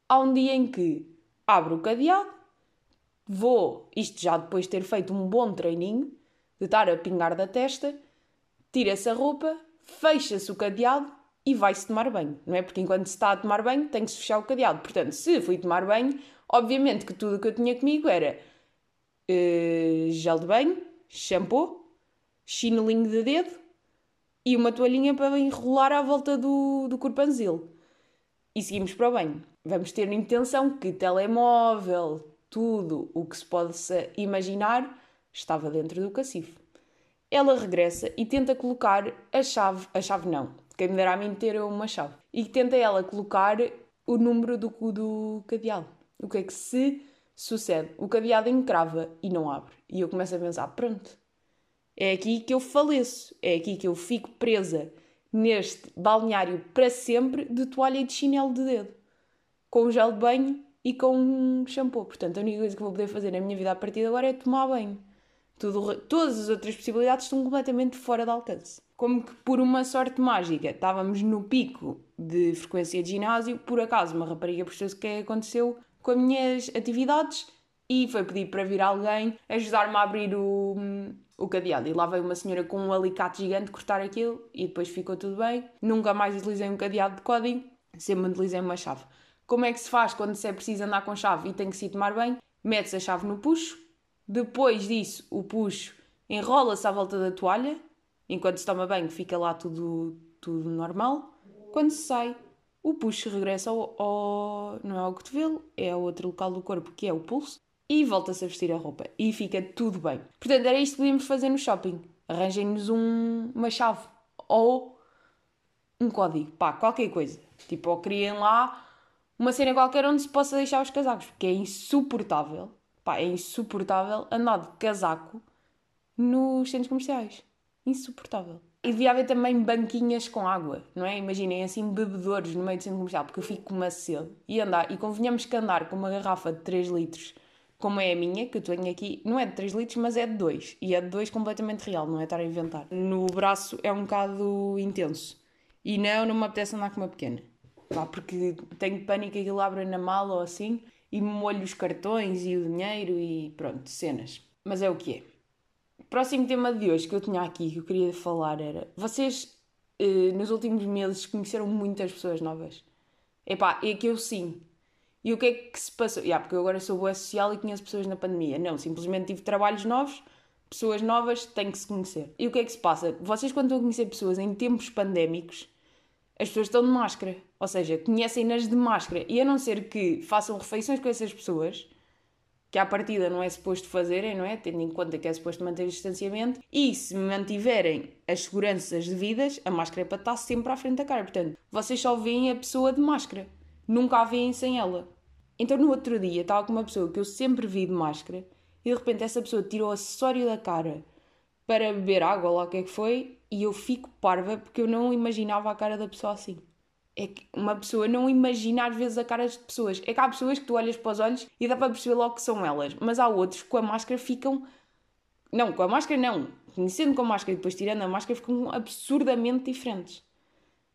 há 0.09 0.19
um 0.19 0.33
dia 0.33 0.55
em 0.55 0.65
que 0.65 1.05
abro 1.45 1.75
o 1.75 1.81
cadeado, 1.81 2.29
vou, 3.27 3.91
isto 3.95 4.19
já 4.19 4.37
depois 4.37 4.65
de 4.65 4.71
ter 4.71 4.83
feito 4.83 5.13
um 5.13 5.27
bom 5.27 5.53
treininho, 5.53 6.11
de 6.59 6.65
estar 6.65 6.89
a 6.89 6.97
pingar 6.97 7.35
da 7.35 7.45
testa, 7.45 7.95
tira-se 8.71 9.09
a 9.09 9.13
roupa, 9.13 9.55
fecha-se 9.83 10.51
o 10.51 10.55
cadeado 10.55 11.11
e 11.45 11.53
vai-se 11.53 11.87
tomar 11.87 12.09
banho, 12.09 12.39
não 12.45 12.55
é? 12.55 12.61
Porque 12.61 12.81
enquanto 12.81 13.07
se 13.07 13.13
está 13.13 13.31
a 13.31 13.37
tomar 13.37 13.61
banho 13.61 13.87
tem 13.89 14.05
que 14.05 14.11
se 14.11 14.17
fechar 14.17 14.39
o 14.39 14.43
cadeado. 14.43 14.79
Portanto, 14.81 15.11
se 15.13 15.39
fui 15.41 15.57
tomar 15.57 15.85
banho, 15.85 16.19
obviamente 16.49 17.05
que 17.05 17.13
tudo 17.13 17.35
o 17.35 17.39
que 17.39 17.47
eu 17.47 17.55
tinha 17.55 17.75
comigo 17.75 18.07
era 18.07 18.39
uh, 19.29 20.11
gel 20.11 20.39
de 20.39 20.45
banho, 20.45 20.81
shampoo, 21.07 21.85
chinelinho 22.45 23.09
de 23.09 23.23
dedo, 23.23 23.66
e 24.47 24.55
uma 24.55 24.71
toalhinha 24.71 25.13
para 25.13 25.37
enrolar 25.37 25.91
à 25.91 26.01
volta 26.01 26.37
do, 26.37 26.87
do 26.87 26.97
corpanzil. 26.97 27.69
E 28.55 28.63
seguimos 28.63 28.93
para 28.93 29.09
o 29.09 29.11
banho. 29.11 29.43
Vamos 29.65 29.91
ter 29.91 30.09
intenção 30.09 30.77
que 30.77 30.93
telemóvel, 30.93 32.25
tudo 32.49 33.11
o 33.13 33.25
que 33.25 33.35
se 33.35 33.45
possa 33.45 34.09
imaginar, 34.15 35.03
estava 35.33 35.69
dentro 35.69 36.01
do 36.01 36.11
cacifo. 36.11 36.57
Ela 37.29 37.59
regressa 37.59 38.09
e 38.15 38.25
tenta 38.25 38.55
colocar 38.55 39.13
a 39.33 39.43
chave, 39.43 39.85
a 39.93 40.01
chave 40.01 40.29
não, 40.29 40.55
quem 40.77 40.87
me 40.87 40.95
dera 40.95 41.15
a 41.15 41.17
mim 41.17 41.35
ter 41.35 41.61
uma 41.61 41.85
chave, 41.85 42.13
e 42.31 42.45
tenta 42.45 42.77
ela 42.77 43.03
colocar 43.03 43.57
o 44.05 44.17
número 44.17 44.57
do, 44.57 44.69
do 44.93 45.43
cadeado. 45.45 45.87
O 46.17 46.29
que 46.29 46.37
é 46.37 46.43
que 46.43 46.53
se 46.53 47.05
sucede? 47.35 47.93
O 47.97 48.07
cadeado 48.07 48.47
encrava 48.47 49.09
e 49.21 49.29
não 49.29 49.51
abre. 49.51 49.73
E 49.89 49.99
eu 49.99 50.07
começo 50.07 50.33
a 50.33 50.39
pensar, 50.39 50.67
pronto, 50.69 51.19
é 51.97 52.11
aqui 52.11 52.41
que 52.41 52.53
eu 52.53 52.59
faleço, 52.59 53.35
é 53.41 53.55
aqui 53.55 53.75
que 53.75 53.87
eu 53.87 53.95
fico 53.95 54.29
presa 54.29 54.93
neste 55.33 55.91
balneário 55.97 56.63
para 56.73 56.89
sempre 56.89 57.45
de 57.45 57.65
toalha 57.65 57.97
e 57.97 58.03
de 58.03 58.13
chinelo 58.13 58.53
de 58.53 58.63
dedo, 58.63 58.93
com 59.69 59.89
gel 59.89 60.11
de 60.11 60.19
banho 60.19 60.63
e 60.85 60.93
com 60.93 61.65
shampoo. 61.67 62.05
Portanto, 62.05 62.37
a 62.37 62.41
única 62.41 62.59
coisa 62.59 62.75
que 62.75 62.81
vou 62.81 62.91
poder 62.91 63.07
fazer 63.07 63.31
na 63.31 63.41
minha 63.41 63.57
vida 63.57 63.71
a 63.71 63.75
partir 63.75 64.01
de 64.01 64.05
agora 64.05 64.27
é 64.27 64.33
tomar 64.33 64.67
banho. 64.67 64.97
Tudo, 65.57 65.95
todas 66.01 66.39
as 66.39 66.49
outras 66.49 66.75
possibilidades 66.75 67.25
estão 67.25 67.43
completamente 67.43 67.97
fora 67.97 68.23
de 68.23 68.29
alcance. 68.29 68.79
Como 68.95 69.23
que 69.23 69.33
por 69.37 69.59
uma 69.59 69.83
sorte 69.83 70.21
mágica 70.21 70.69
estávamos 70.69 71.23
no 71.23 71.43
pico 71.43 71.99
de 72.17 72.53
frequência 72.53 73.01
de 73.01 73.09
ginásio, 73.09 73.57
por 73.57 73.79
acaso 73.79 74.15
uma 74.15 74.25
rapariga 74.25 74.63
percebeu-se 74.63 74.95
o 74.95 74.99
que 74.99 75.07
é 75.07 75.19
aconteceu 75.19 75.77
com 76.01 76.11
as 76.11 76.17
minhas 76.17 76.71
atividades 76.75 77.47
e 77.89 78.07
foi 78.07 78.23
pedir 78.23 78.47
para 78.47 78.63
vir 78.63 78.81
alguém 78.81 79.37
ajudar-me 79.49 79.95
a 79.95 80.01
abrir 80.01 80.35
o, 80.35 80.75
o 81.37 81.47
cadeado. 81.47 81.87
E 81.87 81.93
lá 81.93 82.05
veio 82.07 82.23
uma 82.23 82.35
senhora 82.35 82.63
com 82.63 82.79
um 82.79 82.91
alicate 82.91 83.43
gigante 83.43 83.71
cortar 83.71 84.01
aquilo 84.01 84.49
e 84.53 84.67
depois 84.67 84.89
ficou 84.89 85.15
tudo 85.15 85.37
bem. 85.37 85.69
Nunca 85.81 86.13
mais 86.13 86.35
utilizei 86.35 86.67
um 86.69 86.75
cadeado 86.75 87.17
de 87.17 87.21
código, 87.21 87.63
sempre 87.97 88.31
utilizei 88.31 88.59
uma 88.59 88.75
chave. 88.75 89.05
Como 89.45 89.63
é 89.63 89.71
que 89.71 89.79
se 89.79 89.89
faz 89.89 90.13
quando 90.13 90.35
se 90.35 90.47
é 90.47 90.51
preciso 90.51 90.83
andar 90.83 91.05
com 91.05 91.15
chave 91.15 91.49
e 91.49 91.53
tem 91.53 91.69
que 91.69 91.77
se 91.77 91.87
tomar 91.89 92.13
bem? 92.13 92.37
Metes 92.63 92.93
a 92.93 92.99
chave 92.99 93.27
no 93.27 93.37
puxo, 93.37 93.77
depois 94.27 94.87
disso 94.87 95.25
o 95.29 95.43
puxo 95.43 95.95
enrola-se 96.29 96.85
à 96.85 96.91
volta 96.91 97.17
da 97.17 97.31
toalha, 97.31 97.79
enquanto 98.27 98.57
se 98.57 98.65
toma 98.65 98.85
banho 98.85 99.09
fica 99.09 99.37
lá 99.37 99.53
tudo, 99.53 100.17
tudo 100.41 100.69
normal. 100.69 101.33
Quando 101.71 101.91
se 101.91 102.03
sai, 102.07 102.35
o 102.83 102.95
puxo 102.95 103.29
regressa 103.29 103.69
ao, 103.69 103.95
ao, 104.01 104.79
não 104.83 104.97
é 104.97 104.99
ao 104.99 105.13
cotovelo, 105.13 105.63
é 105.77 105.91
ao 105.91 106.01
outro 106.01 106.27
local 106.27 106.51
do 106.51 106.61
corpo 106.61 106.91
que 106.91 107.07
é 107.07 107.13
o 107.13 107.19
pulso 107.19 107.59
e 107.89 108.03
volta-se 108.03 108.43
a 108.43 108.47
vestir 108.47 108.71
a 108.71 108.77
roupa 108.77 109.05
e 109.17 109.31
fica 109.31 109.61
tudo 109.61 109.99
bem. 109.99 110.21
Portanto, 110.39 110.65
era 110.65 110.77
isto 110.77 110.93
que 110.93 110.97
podíamos 110.97 111.25
fazer 111.25 111.49
no 111.49 111.57
shopping. 111.57 112.01
Arranjem-nos 112.27 112.89
um, 112.89 113.51
uma 113.55 113.69
chave 113.69 114.07
ou 114.47 114.99
um 115.99 116.09
código, 116.09 116.51
pá, 116.51 116.73
qualquer 116.73 117.09
coisa. 117.09 117.39
Tipo, 117.67 117.89
ou 117.91 118.01
criem 118.01 118.33
lá 118.33 118.85
uma 119.39 119.51
cena 119.51 119.73
qualquer 119.73 120.05
onde 120.05 120.21
se 120.21 120.29
possa 120.29 120.57
deixar 120.57 120.81
os 120.81 120.89
casacos, 120.89 121.27
porque 121.27 121.47
é 121.47 121.51
insuportável, 121.51 122.71
pá, 123.03 123.17
é 123.17 123.25
insuportável 123.25 124.27
andar 124.31 124.57
de 124.57 124.67
casaco 124.79 125.41
nos 126.17 126.71
centros 126.71 126.87
comerciais. 126.87 127.43
Insuportável. 127.85 128.59
E 128.83 128.91
devia 128.91 129.11
haver 129.11 129.25
também 129.25 129.61
banquinhas 129.61 130.27
com 130.27 130.47
água, 130.47 130.83
não 130.95 131.05
é? 131.05 131.17
Imaginem 131.17 131.63
assim 131.63 131.93
bebedores 131.93 132.55
no 132.55 132.63
meio 132.63 132.77
do 132.77 132.83
centro 132.83 132.97
comercial, 132.97 133.25
porque 133.25 133.39
eu 133.39 133.43
fico 133.43 133.63
com 133.63 133.75
uma 133.75 133.91
sede. 133.91 134.29
E 134.47 134.59
andar, 134.59 134.91
e 134.91 134.97
convenhamos 134.97 135.45
que 135.45 135.55
andar 135.55 135.89
com 135.89 135.95
uma 135.95 136.09
garrafa 136.09 136.51
de 136.51 136.61
3 136.61 136.87
litros 136.89 137.33
como 137.77 137.99
é 137.99 138.11
a 138.11 138.15
minha, 138.15 138.47
que 138.47 138.57
eu 138.57 138.61
tenho 138.61 138.89
aqui, 138.89 139.21
não 139.23 139.39
é 139.39 139.45
de 139.45 139.53
3 139.53 139.73
litros, 139.73 139.97
mas 139.97 140.17
é 140.17 140.25
de 140.25 140.33
2. 140.35 140.77
E 140.81 140.95
é 140.95 141.01
de 141.01 141.09
2 141.09 141.29
completamente 141.29 141.89
real, 141.89 142.07
não 142.07 142.19
é 142.19 142.23
estar 142.23 142.39
a 142.39 142.43
inventar. 142.43 142.87
No 142.89 143.25
braço 143.27 143.77
é 143.83 143.91
um 143.91 144.01
bocado 144.01 144.77
intenso. 144.79 145.39
E 145.85 145.97
não, 145.97 146.25
não 146.25 146.35
me 146.35 146.45
apetece 146.45 146.75
andar 146.75 146.89
com 146.91 147.01
uma 147.01 147.07
pequena. 147.07 147.41
Pá, 147.93 148.05
porque 148.05 148.55
tenho 148.77 149.05
pânico 149.05 149.33
que 149.33 149.39
aquilo 149.39 149.61
abra 149.61 149.85
na 149.85 149.97
mala 149.97 150.33
ou 150.35 150.39
assim 150.41 150.81
e 151.11 151.21
molho 151.21 151.63
os 151.63 151.73
cartões 151.73 152.45
e 152.45 152.57
o 152.57 152.65
dinheiro 152.65 153.17
e 153.19 153.53
pronto, 153.55 153.89
cenas. 153.89 154.41
Mas 154.65 154.81
é 154.81 154.89
o 154.89 154.95
que 154.95 155.13
é. 155.15 155.23
Próximo 156.09 156.47
tema 156.47 156.73
de 156.73 156.89
hoje 156.91 157.07
que 157.07 157.15
eu 157.15 157.21
tinha 157.21 157.41
aqui, 157.41 157.71
que 157.71 157.79
eu 157.79 157.83
queria 157.83 158.13
falar 158.13 158.59
era: 158.59 158.87
vocês 158.95 159.57
eh, 159.99 160.31
nos 160.33 160.51
últimos 160.51 160.83
meses 160.85 161.25
conheceram 161.25 161.67
muitas 161.67 162.11
pessoas 162.11 162.41
novas? 162.41 162.83
Epá, 163.45 163.79
é 163.83 163.93
que 163.93 164.07
eu 164.07 164.17
sim. 164.17 164.61
E 165.23 165.33
o 165.33 165.37
que 165.37 165.45
é 165.45 165.53
que 165.53 165.79
se 165.79 165.91
passou? 165.91 166.23
Yeah, 166.23 166.41
porque 166.41 166.55
eu 166.55 166.59
agora 166.59 166.79
sou 166.79 166.97
boa 166.97 167.13
social 167.13 167.53
e 167.53 167.57
conheço 167.57 167.83
pessoas 167.83 168.07
na 168.07 168.15
pandemia. 168.15 168.57
Não, 168.57 168.77
simplesmente 168.77 169.27
tive 169.27 169.41
trabalhos 169.41 169.83
novos, 169.83 170.23
pessoas 170.69 171.01
novas 171.01 171.45
têm 171.45 171.71
que 171.71 171.77
se 171.77 171.87
conhecer. 171.87 172.33
E 172.37 172.47
o 172.47 172.51
que 172.51 172.59
é 172.59 172.63
que 172.63 172.71
se 172.71 172.77
passa? 172.77 173.17
Vocês, 173.19 173.51
quando 173.51 173.65
estão 173.65 173.79
a 173.79 173.81
conhecer 173.81 174.05
pessoas 174.05 174.37
em 174.37 174.53
tempos 174.53 174.89
pandémicos, 174.89 175.67
as 176.39 176.49
pessoas 176.49 176.67
estão 176.67 176.83
de 176.83 176.89
máscara. 176.89 177.35
Ou 177.59 177.67
seja, 177.67 177.97
conhecem-nas 177.97 178.67
de 178.67 178.75
máscara. 178.75 179.25
E 179.27 179.41
a 179.41 179.45
não 179.45 179.57
ser 179.57 179.89
que 179.89 180.21
façam 180.21 180.57
refeições 180.57 180.99
com 180.99 181.09
essas 181.09 181.33
pessoas, 181.33 181.87
que 182.69 182.77
à 182.77 182.85
partida 182.85 183.29
não 183.29 183.41
é 183.41 183.49
suposto 183.49 183.87
fazerem, 183.87 184.35
não 184.35 184.45
é? 184.45 184.55
Tendo 184.57 184.81
em 184.81 184.89
conta 184.89 185.17
que 185.17 185.27
é 185.27 185.33
suposto 185.33 185.63
manter 185.63 185.83
o 185.83 185.87
distanciamento, 185.87 186.59
e 186.71 186.93
se 186.93 187.15
mantiverem 187.15 188.11
as 188.27 188.43
seguranças 188.43 189.07
devidas, 189.07 189.59
a 189.65 189.71
máscara 189.71 190.01
é 190.01 190.05
para 190.05 190.17
estar 190.17 190.37
sempre 190.37 190.71
à 190.71 190.77
frente 190.77 190.97
da 190.97 191.05
cara. 191.05 191.23
Portanto, 191.23 191.57
vocês 191.71 191.99
só 191.99 192.15
veem 192.15 192.51
a 192.51 192.55
pessoa 192.55 192.93
de 192.93 193.01
máscara. 193.01 193.47
Nunca 193.87 194.17
a 194.17 194.25
veem 194.25 194.51
sem 194.51 194.77
ela. 194.77 195.07
Então 195.57 195.77
no 195.77 195.89
outro 195.89 196.19
dia 196.19 196.41
estava 196.41 196.65
com 196.65 196.73
uma 196.73 196.83
pessoa 196.83 197.11
que 197.11 197.19
eu 197.19 197.25
sempre 197.25 197.65
vi 197.65 197.85
de 197.85 197.91
máscara 197.91 198.45
e 198.83 198.89
de 198.89 198.95
repente 198.95 199.23
essa 199.23 199.41
pessoa 199.41 199.63
tirou 199.63 199.89
o 199.89 199.91
acessório 199.91 200.45
da 200.45 200.57
cara 200.57 201.03
para 201.65 201.91
beber 201.93 202.23
água, 202.23 202.49
lá 202.49 202.63
o 202.63 202.67
que 202.67 202.77
é 202.77 202.83
que 202.83 202.89
foi, 202.89 203.37
e 203.49 203.63
eu 203.63 203.73
fico 203.73 204.09
parva 204.21 204.57
porque 204.57 204.81
eu 204.81 204.87
não 204.87 205.13
imaginava 205.13 205.71
a 205.71 205.75
cara 205.75 205.97
da 205.97 206.07
pessoa 206.07 206.33
assim. 206.33 206.57
É 207.15 207.27
que 207.27 207.47
uma 207.53 207.75
pessoa 207.75 208.07
não 208.07 208.29
imagina 208.29 208.85
às 208.87 208.95
vezes 208.95 209.17
a 209.17 209.23
cara 209.23 209.47
de 209.47 209.57
pessoas. 209.57 210.01
É 210.05 210.13
que 210.13 210.19
há 210.19 210.29
pessoas 210.29 210.59
que 210.59 210.65
tu 210.65 210.75
olhas 210.75 210.95
para 210.95 211.11
os 211.11 211.19
olhos 211.19 211.47
e 211.59 211.67
dá 211.67 211.75
para 211.75 211.89
perceber 211.89 212.15
logo 212.15 212.35
que 212.35 212.41
são 212.41 212.65
elas, 212.65 212.93
mas 212.95 213.19
há 213.19 213.27
outros 213.27 213.63
que 213.63 213.69
com 213.69 213.77
a 213.77 213.81
máscara 213.81 214.19
ficam. 214.19 214.67
Não, 215.51 215.73
com 215.73 215.81
a 215.81 215.87
máscara 215.87 216.19
não. 216.19 216.49
Conhecendo 216.75 217.15
com 217.15 217.23
a 217.23 217.25
máscara 217.25 217.53
e 217.53 217.55
depois 217.55 217.73
tirando 217.73 218.01
a 218.03 218.07
máscara 218.07 218.35
ficam 218.39 218.69
absurdamente 218.71 219.71
diferentes. 219.71 220.23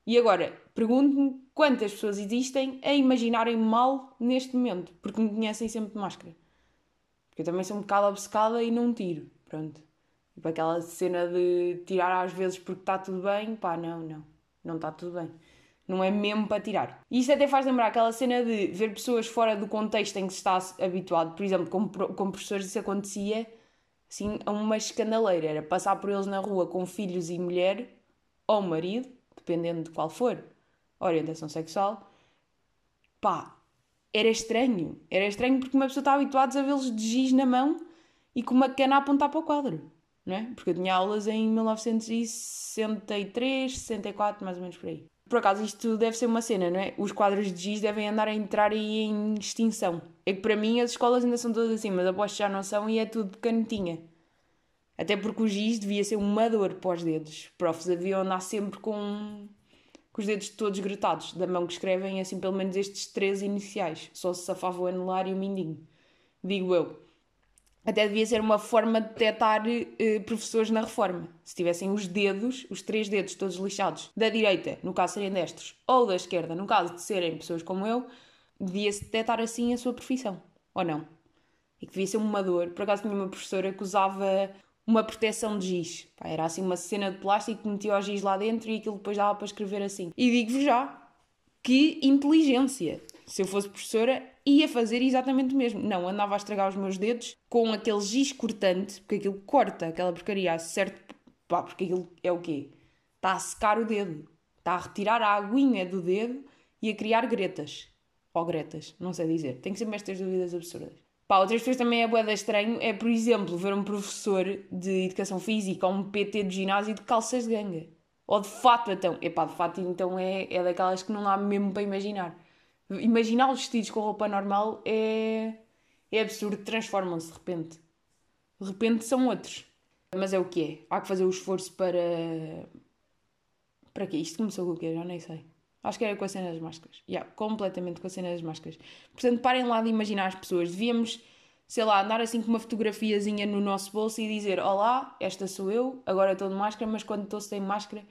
E 0.06 0.18
agora, 0.18 0.52
pergunto-me 0.75 1.40
quantas 1.54 1.92
pessoas 1.92 2.18
existem 2.18 2.80
a 2.82 2.92
imaginarem 2.92 3.56
mal 3.56 4.16
neste 4.18 4.56
momento, 4.56 4.92
porque 5.00 5.21
me 5.21 5.30
conhecem 5.30 5.68
sempre 5.68 5.92
de 5.92 5.99
máscara. 5.99 6.35
Porque 7.28 7.42
eu 7.42 7.47
também 7.47 7.64
sou 7.64 7.76
um 7.76 7.80
bocado 7.80 8.09
obcecada 8.09 8.62
e 8.62 8.71
não 8.71 8.92
tiro. 8.92 9.30
Pronto. 9.49 9.80
Tipo 10.35 10.49
aquela 10.49 10.80
cena 10.80 11.28
de 11.28 11.82
tirar 11.87 12.25
às 12.25 12.32
vezes 12.32 12.59
porque 12.59 12.82
está 12.82 12.99
tudo 12.99 13.23
bem, 13.23 13.54
pá, 13.56 13.76
não, 13.76 14.00
não. 14.00 14.25
Não 14.64 14.76
está 14.76 14.90
tudo 14.90 15.12
bem. 15.12 15.30
Não 15.87 16.02
é 16.02 16.11
mesmo 16.11 16.47
para 16.47 16.62
tirar. 16.62 17.00
E 17.11 17.21
isto 17.21 17.32
até 17.32 17.47
faz 17.47 17.66
lembrar 17.66 17.88
aquela 17.88 18.12
cena 18.12 18.44
de 18.44 18.68
ver 18.68 18.94
pessoas 18.94 19.26
fora 19.26 19.56
do 19.56 19.68
contexto 19.68 20.16
em 20.16 20.26
que 20.26 20.32
se 20.32 20.38
está 20.38 20.59
habituado. 20.80 21.35
Por 21.35 21.44
exemplo, 21.44 21.68
como, 21.68 21.88
como 21.90 22.32
professores, 22.32 22.66
isso 22.66 22.78
acontecia 22.78 23.47
assim 24.09 24.38
a 24.47 24.50
uma 24.50 24.76
escandaleira. 24.76 25.47
Era 25.47 25.62
passar 25.62 25.97
por 25.97 26.11
eles 26.11 26.26
na 26.26 26.38
rua 26.38 26.66
com 26.66 26.87
filhos 26.87 27.30
e 27.30 27.38
mulher 27.38 27.99
ou 28.47 28.62
marido, 28.62 29.09
dependendo 29.37 29.85
de 29.85 29.91
qual 29.91 30.09
for 30.09 30.43
a 31.01 31.07
orientação 31.07 31.49
sexual. 31.49 32.11
Pá, 33.21 33.57
era 34.12 34.29
estranho. 34.29 35.01
Era 35.11 35.27
estranho 35.27 35.61
porque 35.61 35.77
uma 35.77 35.87
pessoa 35.87 36.03
está 36.03 36.15
habituada 36.15 36.59
a 36.59 36.62
vê-los 36.62 36.95
de 36.95 37.03
giz 37.03 37.33
na 37.33 37.47
mão 37.47 37.81
e 38.35 38.43
com 38.43 38.55
uma 38.55 38.69
cana 38.69 38.97
a 38.97 38.99
apontar 38.99 39.31
para 39.31 39.41
o 39.41 39.43
quadro 39.43 39.93
não 40.25 40.37
é? 40.37 40.47
Porque 40.55 40.71
eu 40.71 40.75
tinha 40.75 40.95
aulas 40.95 41.27
em 41.27 41.49
1963, 41.49 43.79
64, 43.79 44.45
mais 44.45 44.57
ou 44.57 44.62
menos 44.62 44.77
por 44.77 44.89
aí. 44.89 45.05
Por 45.29 45.39
acaso, 45.39 45.65
isto 45.65 45.97
deve 45.97 46.17
ser 46.17 46.27
uma 46.27 46.43
cena, 46.43 46.71
não 46.71 46.79
é? 46.79 46.95
Os 46.99 47.11
quadros 47.12 47.53
de 47.53 47.61
giz 47.61 47.81
devem 47.81 48.09
andar 48.09 48.29
a 48.29 48.35
entrar 48.35 48.71
aí 48.73 49.01
em 49.01 49.35
extinção. 49.35 50.01
É 50.27 50.33
que 50.33 50.41
para 50.41 50.57
mim 50.57 50.81
as 50.81 50.93
escolas 50.93 51.25
ainda 51.25 51.37
são 51.37 51.53
todas 51.53 51.71
assim, 51.71 51.91
mas 51.91 52.07
aposto 52.07 52.37
já 52.37 52.49
não 52.49 52.62
são 52.62 52.89
e 52.89 52.99
é 52.99 53.07
tudo 53.07 53.37
canetinha. 53.39 53.99
Até 55.02 55.16
porque 55.16 55.42
o 55.42 55.49
giz 55.49 55.80
devia 55.80 56.04
ser 56.04 56.14
uma 56.14 56.49
dor 56.49 56.75
para 56.75 56.94
os 56.94 57.02
dedos. 57.02 57.28
Os 57.32 57.49
profs 57.59 57.87
deviam 57.87 58.21
andar 58.21 58.38
sempre 58.38 58.78
com, 58.78 59.49
com 60.12 60.21
os 60.21 60.26
dedos 60.28 60.49
todos 60.50 60.78
gretados, 60.78 61.32
da 61.32 61.44
mão 61.44 61.66
que 61.66 61.73
escrevem, 61.73 62.21
assim, 62.21 62.38
pelo 62.38 62.52
menos 62.52 62.76
estes 62.76 63.09
três 63.09 63.42
iniciais. 63.42 64.11
Só 64.14 64.32
se 64.32 64.44
safava 64.44 64.80
o 64.80 64.87
anelar 64.87 65.26
e 65.26 65.35
o 65.35 65.37
mindinho. 65.37 65.85
Digo 66.42 66.73
eu. 66.73 67.02
Até 67.85 68.06
devia 68.06 68.25
ser 68.25 68.40
uma 68.40 68.61
forma 68.61 69.00
de 69.00 69.09
detectar 69.09 69.64
eh, 69.66 70.21
professores 70.21 70.71
na 70.71 70.82
reforma. 70.82 71.28
Se 71.42 71.56
tivessem 71.56 71.90
os 71.90 72.06
dedos, 72.06 72.64
os 72.71 72.80
três 72.80 73.09
dedos 73.09 73.35
todos 73.35 73.56
lixados, 73.56 74.09
da 74.16 74.28
direita, 74.28 74.78
no 74.85 74.94
caso 74.94 75.14
serem 75.14 75.32
destros, 75.32 75.75
ou 75.85 76.06
da 76.06 76.14
esquerda, 76.14 76.54
no 76.54 76.64
caso 76.64 76.94
de 76.94 77.02
serem 77.02 77.37
pessoas 77.37 77.61
como 77.61 77.85
eu, 77.85 78.06
devia-se 78.61 79.06
detectar 79.06 79.40
assim 79.40 79.75
a 79.75 79.78
sua 79.78 79.92
profissão. 79.92 80.40
Ou 80.73 80.85
não? 80.85 81.04
E 81.80 81.87
que 81.87 81.92
devia 81.92 82.06
ser 82.06 82.18
uma 82.18 82.40
dor. 82.40 82.71
Por 82.71 82.85
acaso 82.85 83.02
tinha 83.02 83.12
uma 83.12 83.28
professora 83.28 83.73
que 83.73 83.82
usava 83.82 84.49
uma 84.87 85.05
proteção 85.05 85.59
de 85.59 85.67
giz. 85.69 86.09
Pá, 86.17 86.29
era 86.29 86.45
assim 86.45 86.62
uma 86.62 86.77
cena 86.77 87.11
de 87.11 87.19
plástico 87.19 87.62
que 87.62 87.69
metia 87.69 87.97
o 87.97 88.01
giz 88.01 88.23
lá 88.23 88.37
dentro 88.37 88.71
e 88.71 88.77
aquilo 88.77 88.97
depois 88.97 89.17
dava 89.17 89.35
para 89.35 89.45
escrever 89.45 89.83
assim. 89.83 90.12
E 90.17 90.31
digo-vos 90.31 90.62
já, 90.62 91.03
que 91.62 92.01
inteligência! 92.03 93.01
Se 93.27 93.43
eu 93.43 93.47
fosse 93.47 93.69
professora, 93.69 94.23
ia 94.45 94.69
fazer 94.69 95.01
exatamente 95.01 95.55
o 95.55 95.59
mesmo. 95.59 95.81
Não, 95.81 96.09
andava 96.09 96.35
a 96.35 96.37
estragar 96.37 96.69
os 96.69 96.77
meus 96.77 96.99
dedos 96.99 97.37
com 97.49 97.73
aquele 97.73 98.01
giz 98.01 98.33
cortante, 98.33 99.01
porque 99.01 99.15
aquilo 99.17 99.41
corta 99.47 99.87
aquela 99.87 100.12
porcaria, 100.12 100.59
certo? 100.59 101.15
Pá, 101.47 101.62
porque 101.62 101.85
aquilo 101.85 102.12
é 102.23 102.33
o 102.33 102.41
quê? 102.41 102.71
Está 103.17 103.35
a 103.35 103.39
secar 103.39 103.79
o 103.79 103.87
dedo. 103.87 104.29
Está 104.59 104.73
a 104.73 104.79
retirar 104.79 105.23
a 105.23 105.35
aguinha 105.35 105.87
do 105.87 106.03
dedo 106.03 106.45
e 106.81 106.91
a 106.91 106.95
criar 106.95 107.27
gretas. 107.27 107.89
Ou 108.35 108.45
gretas, 108.45 108.95
não 108.99 109.12
sei 109.12 109.29
dizer. 109.29 109.61
Tenho 109.61 109.77
sempre 109.77 109.97
estas 109.97 110.19
dúvidas 110.19 110.55
absurdas. 110.55 110.95
Pá, 111.29 111.38
outras 111.38 111.61
pessoas 111.61 111.76
também 111.76 112.02
é 112.02 112.09
boeda 112.09 112.33
estranho. 112.33 112.79
É, 112.81 112.93
por 112.93 113.09
exemplo, 113.09 113.57
ver 113.57 113.75
um 113.75 113.85
professor 113.85 114.45
de 114.71 115.07
educação 115.07 115.41
física 115.41 115.87
ou 115.87 115.95
um 115.95 116.11
PT 116.11 116.45
de 116.45 116.55
ginásio 116.57 116.95
de 116.95 117.02
calças 117.02 117.47
de 117.47 117.55
ganga. 117.55 117.87
Ou 118.26 118.41
de 118.41 118.49
fato, 118.49 118.91
então. 118.91 119.19
Epá, 119.23 119.45
de 119.45 119.55
fato, 119.55 119.81
então 119.81 120.19
é, 120.19 120.52
é 120.52 120.62
daquelas 120.62 121.02
que 121.02 121.12
não 121.12 121.26
há 121.29 121.37
mesmo 121.37 121.73
para 121.73 121.83
imaginar 121.83 122.37
imaginar 123.00 123.50
os 123.50 123.61
vestidos 123.61 123.91
com 123.91 124.00
roupa 124.00 124.29
normal 124.29 124.83
é, 124.85 125.55
é 126.11 126.21
absurdo, 126.21 126.59
transformam-se 126.59 127.29
de 127.29 127.33
repente. 127.35 127.81
De 128.61 128.69
repente 128.69 129.05
são 129.05 129.29
outros. 129.29 129.64
Mas 130.14 130.33
é 130.33 130.38
o 130.38 130.45
que 130.49 130.62
é. 130.62 130.87
Há 130.91 131.00
que 131.00 131.09
fazer 131.09 131.25
o 131.25 131.31
esforço 131.31 131.73
para. 131.73 132.69
Para 133.95 134.07
quê? 134.07 134.19
Isto 134.19 134.38
começou 134.38 134.67
com 134.67 134.73
o 134.73 134.76
quê? 134.76 134.95
Já 134.95 135.05
nem 135.05 135.19
sei. 135.21 135.45
Acho 135.83 135.99
que 135.99 136.05
era 136.05 136.17
com 136.17 136.25
a 136.25 136.29
cena 136.29 136.51
das 136.51 136.61
máscaras. 136.61 137.03
Yeah, 137.09 137.29
completamente 137.33 138.01
com 138.01 138.07
a 138.07 138.11
cena 138.11 138.31
das 138.31 138.43
máscaras. 138.43 138.79
Portanto, 139.12 139.41
parem 139.41 139.65
lá 139.65 139.83
de 139.83 139.89
imaginar 139.89 140.27
as 140.27 140.35
pessoas. 140.35 140.71
Devíamos, 140.71 141.21
sei 141.67 141.85
lá, 141.85 142.03
andar 142.03 142.21
assim 142.21 142.41
com 142.41 142.49
uma 142.49 142.61
fotografiazinha 142.61 143.47
no 143.47 143.61
nosso 143.61 143.91
bolso 143.93 144.21
e 144.21 144.29
dizer: 144.29 144.61
Olá, 144.61 145.17
esta 145.19 145.49
sou 145.49 145.71
eu, 145.71 146.03
agora 146.07 146.33
estou 146.33 146.49
de 146.49 146.55
máscara, 146.55 146.91
mas 146.91 147.03
quando 147.03 147.25
estou 147.25 147.41
sem 147.41 147.61
máscara, 147.61 148.05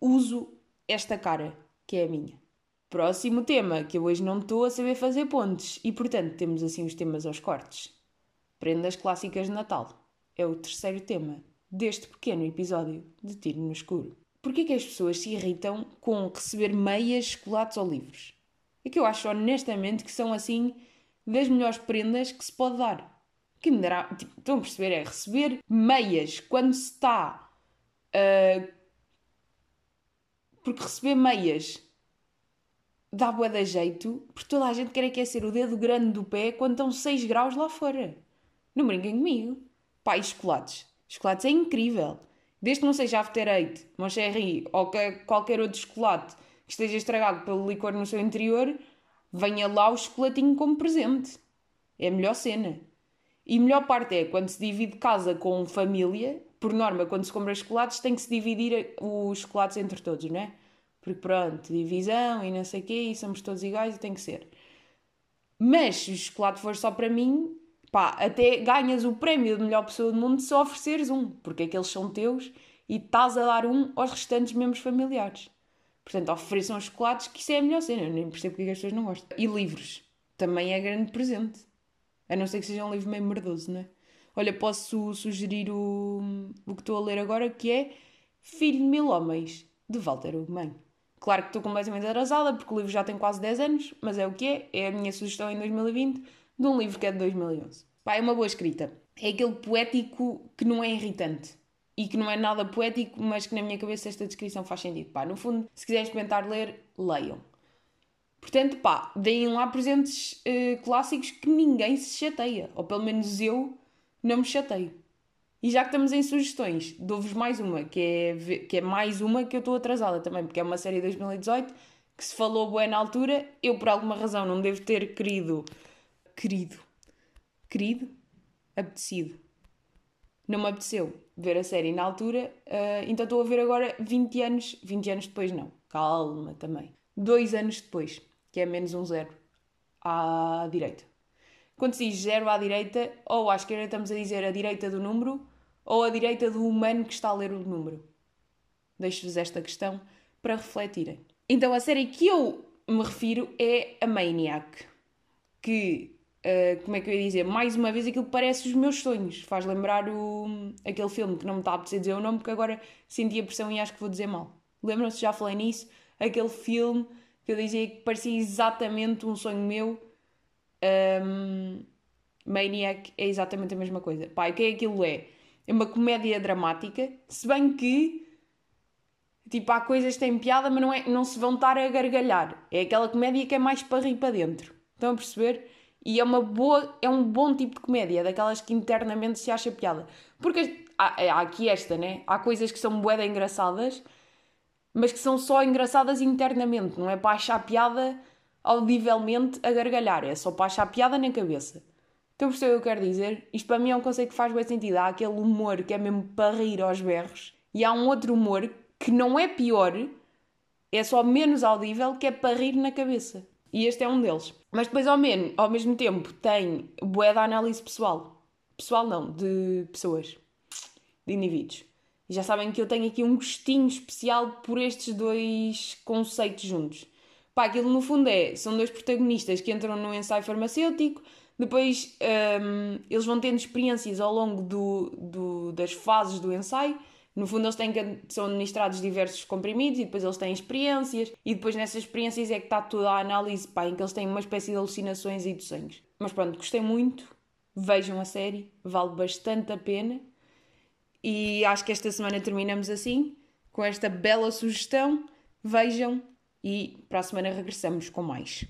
uso 0.00 0.48
esta 0.88 1.18
cara, 1.18 1.56
que 1.86 1.96
é 1.96 2.04
a 2.04 2.08
minha. 2.08 2.40
Próximo 2.88 3.44
tema, 3.44 3.84
que 3.84 3.98
eu 3.98 4.04
hoje 4.04 4.22
não 4.22 4.40
estou 4.40 4.64
a 4.64 4.70
saber 4.70 4.96
fazer 4.96 5.26
pontes 5.26 5.78
e, 5.84 5.92
portanto, 5.92 6.36
temos 6.36 6.62
assim 6.62 6.84
os 6.84 6.94
temas 6.94 7.24
aos 7.24 7.38
cortes. 7.38 7.94
Prendas 8.58 8.96
clássicas 8.96 9.46
de 9.46 9.52
Natal. 9.52 9.88
É 10.36 10.44
o 10.44 10.56
terceiro 10.56 11.00
tema 11.00 11.40
deste 11.70 12.08
pequeno 12.08 12.44
episódio 12.44 13.04
de 13.22 13.36
Tiro 13.36 13.60
no 13.60 13.70
Escuro. 13.70 14.16
Porquê 14.42 14.64
que 14.64 14.72
as 14.72 14.84
pessoas 14.84 15.18
se 15.18 15.30
irritam 15.30 15.84
com 16.00 16.28
receber 16.28 16.74
meias, 16.74 17.26
chocolates 17.26 17.76
ou 17.76 17.88
livros? 17.88 18.34
É 18.84 18.88
que 18.88 18.98
eu 18.98 19.04
acho 19.04 19.28
honestamente 19.28 20.04
que 20.04 20.10
são 20.10 20.32
assim 20.32 20.74
das 21.26 21.48
melhores 21.48 21.78
prendas 21.78 22.32
que 22.32 22.44
se 22.44 22.52
pode 22.52 22.78
dar. 22.78 23.22
Que 23.60 23.70
me 23.70 23.78
dará. 23.78 24.04
Tipo, 24.14 24.38
estão 24.38 24.58
a 24.58 24.60
perceber? 24.60 24.92
É 24.92 25.04
receber 25.04 25.58
meias 25.68 26.40
quando 26.40 26.72
se 26.72 26.92
está. 26.92 27.50
Uh, 28.14 28.72
porque 30.64 30.82
receber 30.82 31.14
meias 31.14 31.82
dá 33.12 33.32
bué 33.32 33.48
de 33.48 33.64
jeito, 33.64 34.24
porque 34.32 34.48
toda 34.48 34.66
a 34.66 34.72
gente 34.72 34.90
quer 34.90 35.04
aquecer 35.04 35.44
o 35.44 35.50
dedo 35.50 35.76
grande 35.76 36.12
do 36.12 36.24
pé 36.24 36.52
quando 36.52 36.72
estão 36.72 36.92
6 36.92 37.24
graus 37.24 37.56
lá 37.56 37.68
fora. 37.68 38.16
Não 38.74 38.86
brinquem 38.86 39.16
comigo. 39.16 39.60
E 40.06 40.22
chocolates? 40.22 40.86
Chocolates 41.08 41.44
é 41.44 41.50
incrível. 41.50 42.18
Desde 42.62 42.80
que 42.80 42.86
não 42.86 42.92
seja 42.92 43.20
After 43.20 43.48
Eight, 43.48 43.86
Moncherry 43.96 44.66
ou 44.72 44.90
qualquer 45.26 45.60
outro 45.60 45.78
chocolate 45.78 46.36
que 46.66 46.72
esteja 46.72 46.96
estragado 46.96 47.44
pelo 47.44 47.68
licor 47.68 47.92
no 47.92 48.04
seu 48.04 48.20
interior, 48.20 48.78
venha 49.32 49.66
lá 49.66 49.88
o 49.88 49.96
chocolatinho 49.96 50.54
como 50.54 50.76
presente. 50.76 51.38
É 51.98 52.08
a 52.08 52.10
melhor 52.10 52.34
cena. 52.34 52.80
E 53.46 53.58
a 53.58 53.60
melhor 53.60 53.86
parte 53.86 54.14
é 54.14 54.24
quando 54.26 54.48
se 54.48 54.60
divide 54.60 54.98
casa 54.98 55.34
com 55.34 55.66
família, 55.66 56.42
por 56.60 56.72
norma, 56.72 57.06
quando 57.06 57.24
se 57.24 57.32
compra 57.32 57.54
chocolates, 57.54 58.00
tem 58.00 58.14
que 58.14 58.20
se 58.20 58.28
dividir 58.28 58.94
os 59.00 59.38
chocolates 59.38 59.78
entre 59.78 60.00
todos, 60.00 60.30
não 60.30 60.40
é? 60.40 60.52
Porque 61.00 61.18
pronto, 61.18 61.72
divisão 61.72 62.44
e 62.44 62.50
não 62.50 62.62
sei 62.62 62.80
o 62.80 62.82
quê, 62.82 63.00
e 63.02 63.16
somos 63.16 63.40
todos 63.40 63.62
iguais 63.62 63.96
e 63.96 63.98
tem 63.98 64.12
que 64.12 64.20
ser. 64.20 64.46
Mas 65.58 65.96
se 65.96 66.12
o 66.12 66.16
chocolate 66.16 66.60
for 66.60 66.76
só 66.76 66.90
para 66.90 67.08
mim, 67.08 67.58
Pá, 67.90 68.10
até 68.10 68.58
ganhas 68.58 69.04
o 69.04 69.14
prémio 69.14 69.56
de 69.56 69.64
melhor 69.64 69.84
pessoa 69.84 70.12
do 70.12 70.18
mundo 70.18 70.40
se 70.40 70.54
ofereceres 70.54 71.10
um, 71.10 71.28
porque 71.28 71.64
aqueles 71.64 71.88
são 71.88 72.08
teus 72.08 72.52
e 72.88 72.96
estás 72.96 73.36
a 73.36 73.44
dar 73.44 73.66
um 73.66 73.92
aos 73.96 74.12
restantes 74.12 74.52
membros 74.52 74.80
familiares. 74.80 75.50
Portanto, 76.04 76.32
ofereçam 76.32 76.76
os 76.76 76.84
chocolates, 76.84 77.28
que 77.28 77.40
isso 77.40 77.52
é 77.52 77.58
a 77.58 77.62
melhor 77.62 77.82
cena. 77.82 78.02
Eu 78.02 78.12
nem 78.12 78.28
percebo 78.28 78.56
porque 78.56 78.70
as 78.70 78.78
pessoas 78.78 78.92
não 78.92 79.04
gostam. 79.04 79.38
E 79.38 79.46
livros. 79.46 80.02
Também 80.36 80.72
é 80.72 80.80
grande 80.80 81.12
presente. 81.12 81.60
A 82.28 82.36
não 82.36 82.46
ser 82.46 82.60
que 82.60 82.66
seja 82.66 82.84
um 82.84 82.92
livro 82.92 83.10
meio 83.10 83.24
merdoso, 83.24 83.70
não 83.72 83.80
é? 83.80 83.88
Olha, 84.34 84.52
posso 84.52 85.12
sugerir 85.14 85.70
o, 85.70 86.20
o 86.66 86.74
que 86.74 86.82
estou 86.82 86.96
a 86.96 87.00
ler 87.00 87.18
agora, 87.18 87.50
que 87.50 87.70
é 87.70 87.92
Filho 88.40 88.78
de 88.78 88.84
Mil 88.84 89.08
Homens, 89.08 89.66
de 89.88 89.98
Walter 89.98 90.36
Ugman. 90.36 90.74
Claro 91.18 91.42
que 91.42 91.48
estou 91.48 91.60
completamente 91.60 92.06
atrasada, 92.06 92.54
porque 92.54 92.72
o 92.72 92.76
livro 92.78 92.90
já 92.90 93.04
tem 93.04 93.18
quase 93.18 93.40
10 93.40 93.60
anos, 93.60 93.94
mas 94.00 94.16
é 94.16 94.26
o 94.26 94.32
que 94.32 94.46
é. 94.46 94.68
É 94.72 94.86
a 94.86 94.92
minha 94.92 95.12
sugestão 95.12 95.50
em 95.50 95.58
2020 95.58 96.22
de 96.60 96.66
um 96.66 96.78
livro 96.78 96.98
que 96.98 97.06
é 97.06 97.12
de 97.12 97.16
2011. 97.16 97.86
Pá, 98.04 98.16
é 98.16 98.20
uma 98.20 98.34
boa 98.34 98.46
escrita. 98.46 98.92
É 99.18 99.30
aquele 99.30 99.52
poético 99.52 100.50
que 100.58 100.64
não 100.66 100.84
é 100.84 100.90
irritante 100.90 101.54
e 101.96 102.06
que 102.06 102.18
não 102.18 102.30
é 102.30 102.36
nada 102.36 102.66
poético, 102.66 103.22
mas 103.22 103.46
que 103.46 103.54
na 103.54 103.62
minha 103.62 103.78
cabeça 103.78 104.10
esta 104.10 104.26
descrição 104.26 104.62
faz 104.62 104.80
sentido. 104.82 105.10
Pá, 105.10 105.24
no 105.24 105.36
fundo, 105.36 105.66
se 105.74 105.86
quiserem 105.86 106.04
experimentar 106.04 106.46
ler, 106.46 106.84
leiam. 106.98 107.38
Portanto, 108.42 108.76
pá, 108.76 109.10
deem 109.16 109.48
lá 109.48 109.66
presentes 109.68 110.42
uh, 110.46 110.82
clássicos 110.82 111.30
que 111.30 111.48
ninguém 111.48 111.96
se 111.96 112.18
chateia. 112.18 112.70
Ou 112.74 112.84
pelo 112.84 113.02
menos 113.02 113.40
eu 113.40 113.78
não 114.22 114.38
me 114.38 114.44
chateio. 114.44 114.92
E 115.62 115.70
já 115.70 115.80
que 115.80 115.88
estamos 115.88 116.12
em 116.12 116.22
sugestões, 116.22 116.94
dou-vos 116.98 117.32
mais 117.32 117.58
uma, 117.58 117.84
que 117.84 118.00
é, 118.00 118.58
que 118.68 118.76
é 118.78 118.80
mais 118.82 119.22
uma 119.22 119.44
que 119.44 119.56
eu 119.56 119.60
estou 119.60 119.74
atrasada 119.74 120.20
também, 120.20 120.44
porque 120.44 120.60
é 120.60 120.62
uma 120.62 120.78
série 120.78 120.96
de 120.96 121.02
2018 121.02 121.74
que 122.16 122.24
se 122.24 122.34
falou 122.34 122.70
boa 122.70 122.86
na 122.86 122.98
altura. 122.98 123.46
Eu, 123.62 123.78
por 123.78 123.88
alguma 123.88 124.14
razão, 124.14 124.44
não 124.44 124.60
devo 124.60 124.82
ter 124.82 125.14
querido. 125.14 125.64
Querido. 126.40 126.78
Querido? 127.68 128.08
Apetecido. 128.74 129.38
Não 130.48 130.58
me 130.58 130.68
apeteceu 130.68 131.12
ver 131.36 131.58
a 131.58 131.62
série 131.62 131.92
na 131.92 132.02
altura, 132.02 132.50
uh, 132.66 133.04
então 133.06 133.24
estou 133.24 133.42
a 133.42 133.44
ver 133.44 133.60
agora 133.60 133.94
20 134.00 134.40
anos. 134.40 134.80
20 134.82 135.10
anos 135.10 135.26
depois, 135.26 135.52
não. 135.52 135.70
Calma 135.90 136.54
também. 136.54 136.96
Dois 137.14 137.52
anos 137.52 137.82
depois, 137.82 138.22
que 138.50 138.58
é 138.58 138.64
menos 138.64 138.94
um 138.94 139.04
zero 139.04 139.28
à 140.00 140.66
direita. 140.72 141.04
Quando 141.76 141.92
se 141.92 142.08
diz 142.08 142.20
zero 142.20 142.48
à 142.48 142.56
direita, 142.56 143.12
ou 143.26 143.50
à 143.50 143.56
esquerda 143.56 143.84
estamos 143.84 144.10
a 144.10 144.14
dizer 144.14 144.42
a 144.42 144.50
direita 144.50 144.88
do 144.88 144.98
número, 144.98 145.46
ou 145.84 146.04
a 146.04 146.08
direita 146.08 146.50
do 146.50 146.66
humano 146.66 147.04
que 147.04 147.12
está 147.12 147.28
a 147.28 147.34
ler 147.34 147.52
o 147.52 147.58
número. 147.58 148.02
Deixo-vos 148.98 149.36
esta 149.36 149.60
questão 149.60 150.00
para 150.40 150.56
refletirem. 150.56 151.20
Então, 151.46 151.74
a 151.74 151.80
série 151.80 152.06
que 152.06 152.26
eu 152.26 152.64
me 152.88 153.02
refiro 153.02 153.54
é 153.58 153.98
a 154.00 154.06
Maniac, 154.06 154.86
que, 155.60 156.18
uh, 156.44 156.82
como 156.84 156.96
é 156.96 157.00
que 157.00 157.10
eu 157.10 157.14
ia 157.14 157.22
dizer, 157.22 157.44
mais 157.44 157.76
uma 157.76 157.92
vez 157.92 158.06
aquilo 158.06 158.24
parece 158.24 158.68
os 158.68 158.74
meus 158.74 159.02
sonhos. 159.02 159.42
Faz 159.42 159.64
lembrar 159.64 160.08
o, 160.08 160.72
aquele 160.84 161.08
filme 161.08 161.36
que 161.36 161.46
não 161.46 161.54
me 161.54 161.60
está 161.60 161.72
a 161.72 161.74
apetecer 161.74 162.00
dizer 162.00 162.14
o 162.14 162.20
nome, 162.20 162.38
porque 162.38 162.50
agora 162.50 162.80
senti 163.08 163.40
a 163.40 163.44
pressão 163.44 163.70
e 163.70 163.80
acho 163.80 163.94
que 163.94 164.00
vou 164.00 164.08
dizer 164.08 164.26
mal. 164.26 164.56
Lembram-se, 164.82 165.20
já 165.20 165.32
falei 165.32 165.54
nisso? 165.54 165.88
Aquele 166.18 166.48
filme 166.48 167.06
que 167.44 167.52
eu 167.52 167.56
dizia 167.56 167.86
que 167.86 167.96
parecia 167.98 168.36
exatamente 168.38 169.26
um 169.26 169.34
sonho 169.36 169.58
meu 169.58 170.00
um, 171.22 171.82
Maniac 172.44 173.12
é 173.16 173.26
exatamente 173.26 173.74
a 173.74 173.76
mesma 173.76 174.00
coisa. 174.00 174.28
Pá, 174.28 174.48
o 174.48 174.54
que 174.54 174.62
é 174.62 174.68
aquilo 174.70 175.04
é? 175.04 175.26
É 175.66 175.72
uma 175.72 175.86
comédia 175.86 176.40
dramática, 176.40 177.10
se 177.28 177.46
bem 177.46 177.74
que 177.74 178.26
tipo, 179.50 179.70
há 179.72 179.80
coisas 179.80 180.14
que 180.14 180.20
têm 180.20 180.38
piada, 180.38 180.70
mas 180.70 180.80
não, 180.80 180.92
é, 180.92 181.08
não 181.08 181.24
se 181.24 181.38
vão 181.38 181.54
estar 181.54 181.76
a 181.76 181.88
gargalhar. 181.88 182.66
É 182.70 182.82
aquela 182.82 183.08
comédia 183.08 183.44
que 183.44 183.54
é 183.54 183.58
mais 183.58 183.82
para 183.82 184.04
rir 184.04 184.16
para 184.16 184.30
dentro. 184.30 184.72
Estão 184.94 185.12
a 185.12 185.14
perceber? 185.16 185.68
E 186.04 186.18
é 186.18 186.24
uma 186.24 186.40
boa, 186.40 186.96
é 187.02 187.08
um 187.08 187.22
bom 187.22 187.54
tipo 187.54 187.74
de 187.74 187.80
comédia, 187.80 188.24
daquelas 188.24 188.60
que 188.60 188.72
internamente 188.72 189.38
se 189.38 189.50
acha 189.50 189.70
piada. 189.70 190.06
Porque 190.38 190.86
há, 190.98 191.22
há 191.34 191.40
aqui 191.40 191.68
esta, 191.68 191.96
né? 191.96 192.22
Há 192.26 192.38
coisas 192.38 192.72
que 192.72 192.78
são 192.78 193.00
boeda 193.00 193.24
engraçadas, 193.24 194.02
mas 194.94 195.12
que 195.12 195.18
são 195.18 195.38
só 195.38 195.62
engraçadas 195.62 196.20
internamente, 196.20 196.98
não 196.98 197.08
é 197.08 197.16
para 197.16 197.36
achar 197.36 197.64
piada 197.64 198.18
audivelmente 198.62 199.60
a 199.62 199.72
gargalhar, 199.72 200.24
é 200.24 200.34
só 200.34 200.50
para 200.50 200.66
achar 200.66 200.86
piada 200.86 201.18
na 201.18 201.30
cabeça. 201.30 201.82
Então 202.36 202.48
percebeu 202.48 202.78
o 202.78 202.80
que 202.80 202.88
eu 202.88 202.94
quero 202.94 203.06
dizer? 203.06 203.48
Isto 203.52 203.66
para 203.66 203.78
mim 203.78 203.90
é 203.90 203.96
um 203.96 204.00
conceito 204.00 204.30
que 204.30 204.34
faz 204.34 204.52
bem 204.52 204.64
sentido. 204.64 204.96
Há 204.96 205.08
aquele 205.08 205.32
humor 205.32 205.82
que 205.82 205.92
é 205.92 205.98
mesmo 205.98 206.24
para 206.34 206.56
rir 206.56 206.80
aos 206.80 207.00
berros 207.00 207.54
e 207.74 207.84
há 207.84 207.92
um 207.92 208.08
outro 208.08 208.32
humor 208.34 208.70
que 208.98 209.10
não 209.10 209.38
é 209.38 209.46
pior, 209.48 209.94
é 210.92 211.04
só 211.04 211.22
menos 211.22 211.62
audível, 211.62 212.16
que 212.16 212.26
é 212.26 212.30
para 212.30 212.56
rir 212.56 212.74
na 212.74 212.90
cabeça. 212.90 213.46
E 213.72 213.86
este 213.86 214.04
é 214.04 214.08
um 214.08 214.20
deles. 214.20 214.54
Mas 214.72 214.86
depois, 214.86 215.06
ao, 215.06 215.16
menos, 215.16 215.52
ao 215.56 215.70
mesmo 215.70 215.96
tempo, 215.96 216.32
tem 216.34 216.88
bué 217.02 217.32
da 217.32 217.44
análise 217.44 217.82
pessoal. 217.82 218.44
Pessoal 218.76 219.06
não, 219.06 219.30
de 219.30 219.86
pessoas. 219.92 220.36
De 221.26 221.34
indivíduos. 221.34 221.84
E 222.28 222.34
já 222.34 222.42
sabem 222.42 222.70
que 222.72 222.80
eu 222.80 222.86
tenho 222.86 223.06
aqui 223.06 223.24
um 223.24 223.34
gostinho 223.34 223.86
especial 223.86 224.60
por 224.62 224.78
estes 224.78 225.14
dois 225.14 225.98
conceitos 226.04 226.64
juntos. 226.64 227.06
Pá, 227.54 227.64
aquilo 227.64 227.90
no 227.90 228.00
fundo 228.00 228.28
é, 228.28 228.54
são 228.54 228.76
dois 228.76 228.90
protagonistas 228.90 229.60
que 229.60 229.72
entram 229.72 229.96
num 229.96 230.14
ensaio 230.14 230.42
farmacêutico, 230.42 231.20
depois 231.58 232.16
um, 232.62 232.98
eles 233.10 233.26
vão 233.26 233.38
tendo 233.38 233.58
experiências 233.58 234.18
ao 234.18 234.32
longo 234.32 234.62
do, 234.62 235.12
do, 235.18 235.72
das 235.72 235.92
fases 235.92 236.40
do 236.40 236.52
ensaio. 236.52 236.98
No 237.34 237.46
fundo, 237.46 237.64
eles 237.64 237.76
têm 237.76 237.92
que, 237.92 238.20
são 238.28 238.46
administrados 238.46 239.00
diversos 239.00 239.44
comprimidos 239.44 240.00
e 240.00 240.04
depois 240.04 240.24
eles 240.24 240.36
têm 240.36 240.52
experiências, 240.52 241.32
e 241.44 241.54
depois 241.54 241.76
nessas 241.76 242.02
experiências 242.02 242.50
é 242.50 242.58
que 242.58 242.66
está 242.66 242.82
toda 242.82 243.10
a 243.10 243.20
análise 243.20 243.68
pá, 243.68 243.86
em 243.86 243.94
que 243.94 244.02
eles 244.02 244.12
têm 244.12 244.26
uma 244.26 244.40
espécie 244.40 244.72
de 244.72 244.76
alucinações 244.76 245.46
e 245.46 245.52
de 245.52 245.62
sonhos. 245.62 246.02
Mas 246.18 246.32
pronto, 246.32 246.56
gostei 246.56 246.80
muito, 246.80 247.24
vejam 247.74 248.20
a 248.20 248.24
série, 248.24 248.72
vale 248.82 249.14
bastante 249.14 249.72
a 249.72 249.76
pena. 249.76 250.20
E 251.22 251.64
acho 251.64 251.84
que 251.84 251.92
esta 251.92 252.10
semana 252.10 252.40
terminamos 252.40 252.90
assim, 252.90 253.36
com 253.72 253.84
esta 253.84 254.08
bela 254.08 254.50
sugestão. 254.50 255.24
Vejam, 255.62 256.22
e 256.64 257.04
para 257.08 257.20
a 257.20 257.22
semana 257.22 257.50
regressamos 257.50 258.08
com 258.08 258.22
mais. 258.22 258.64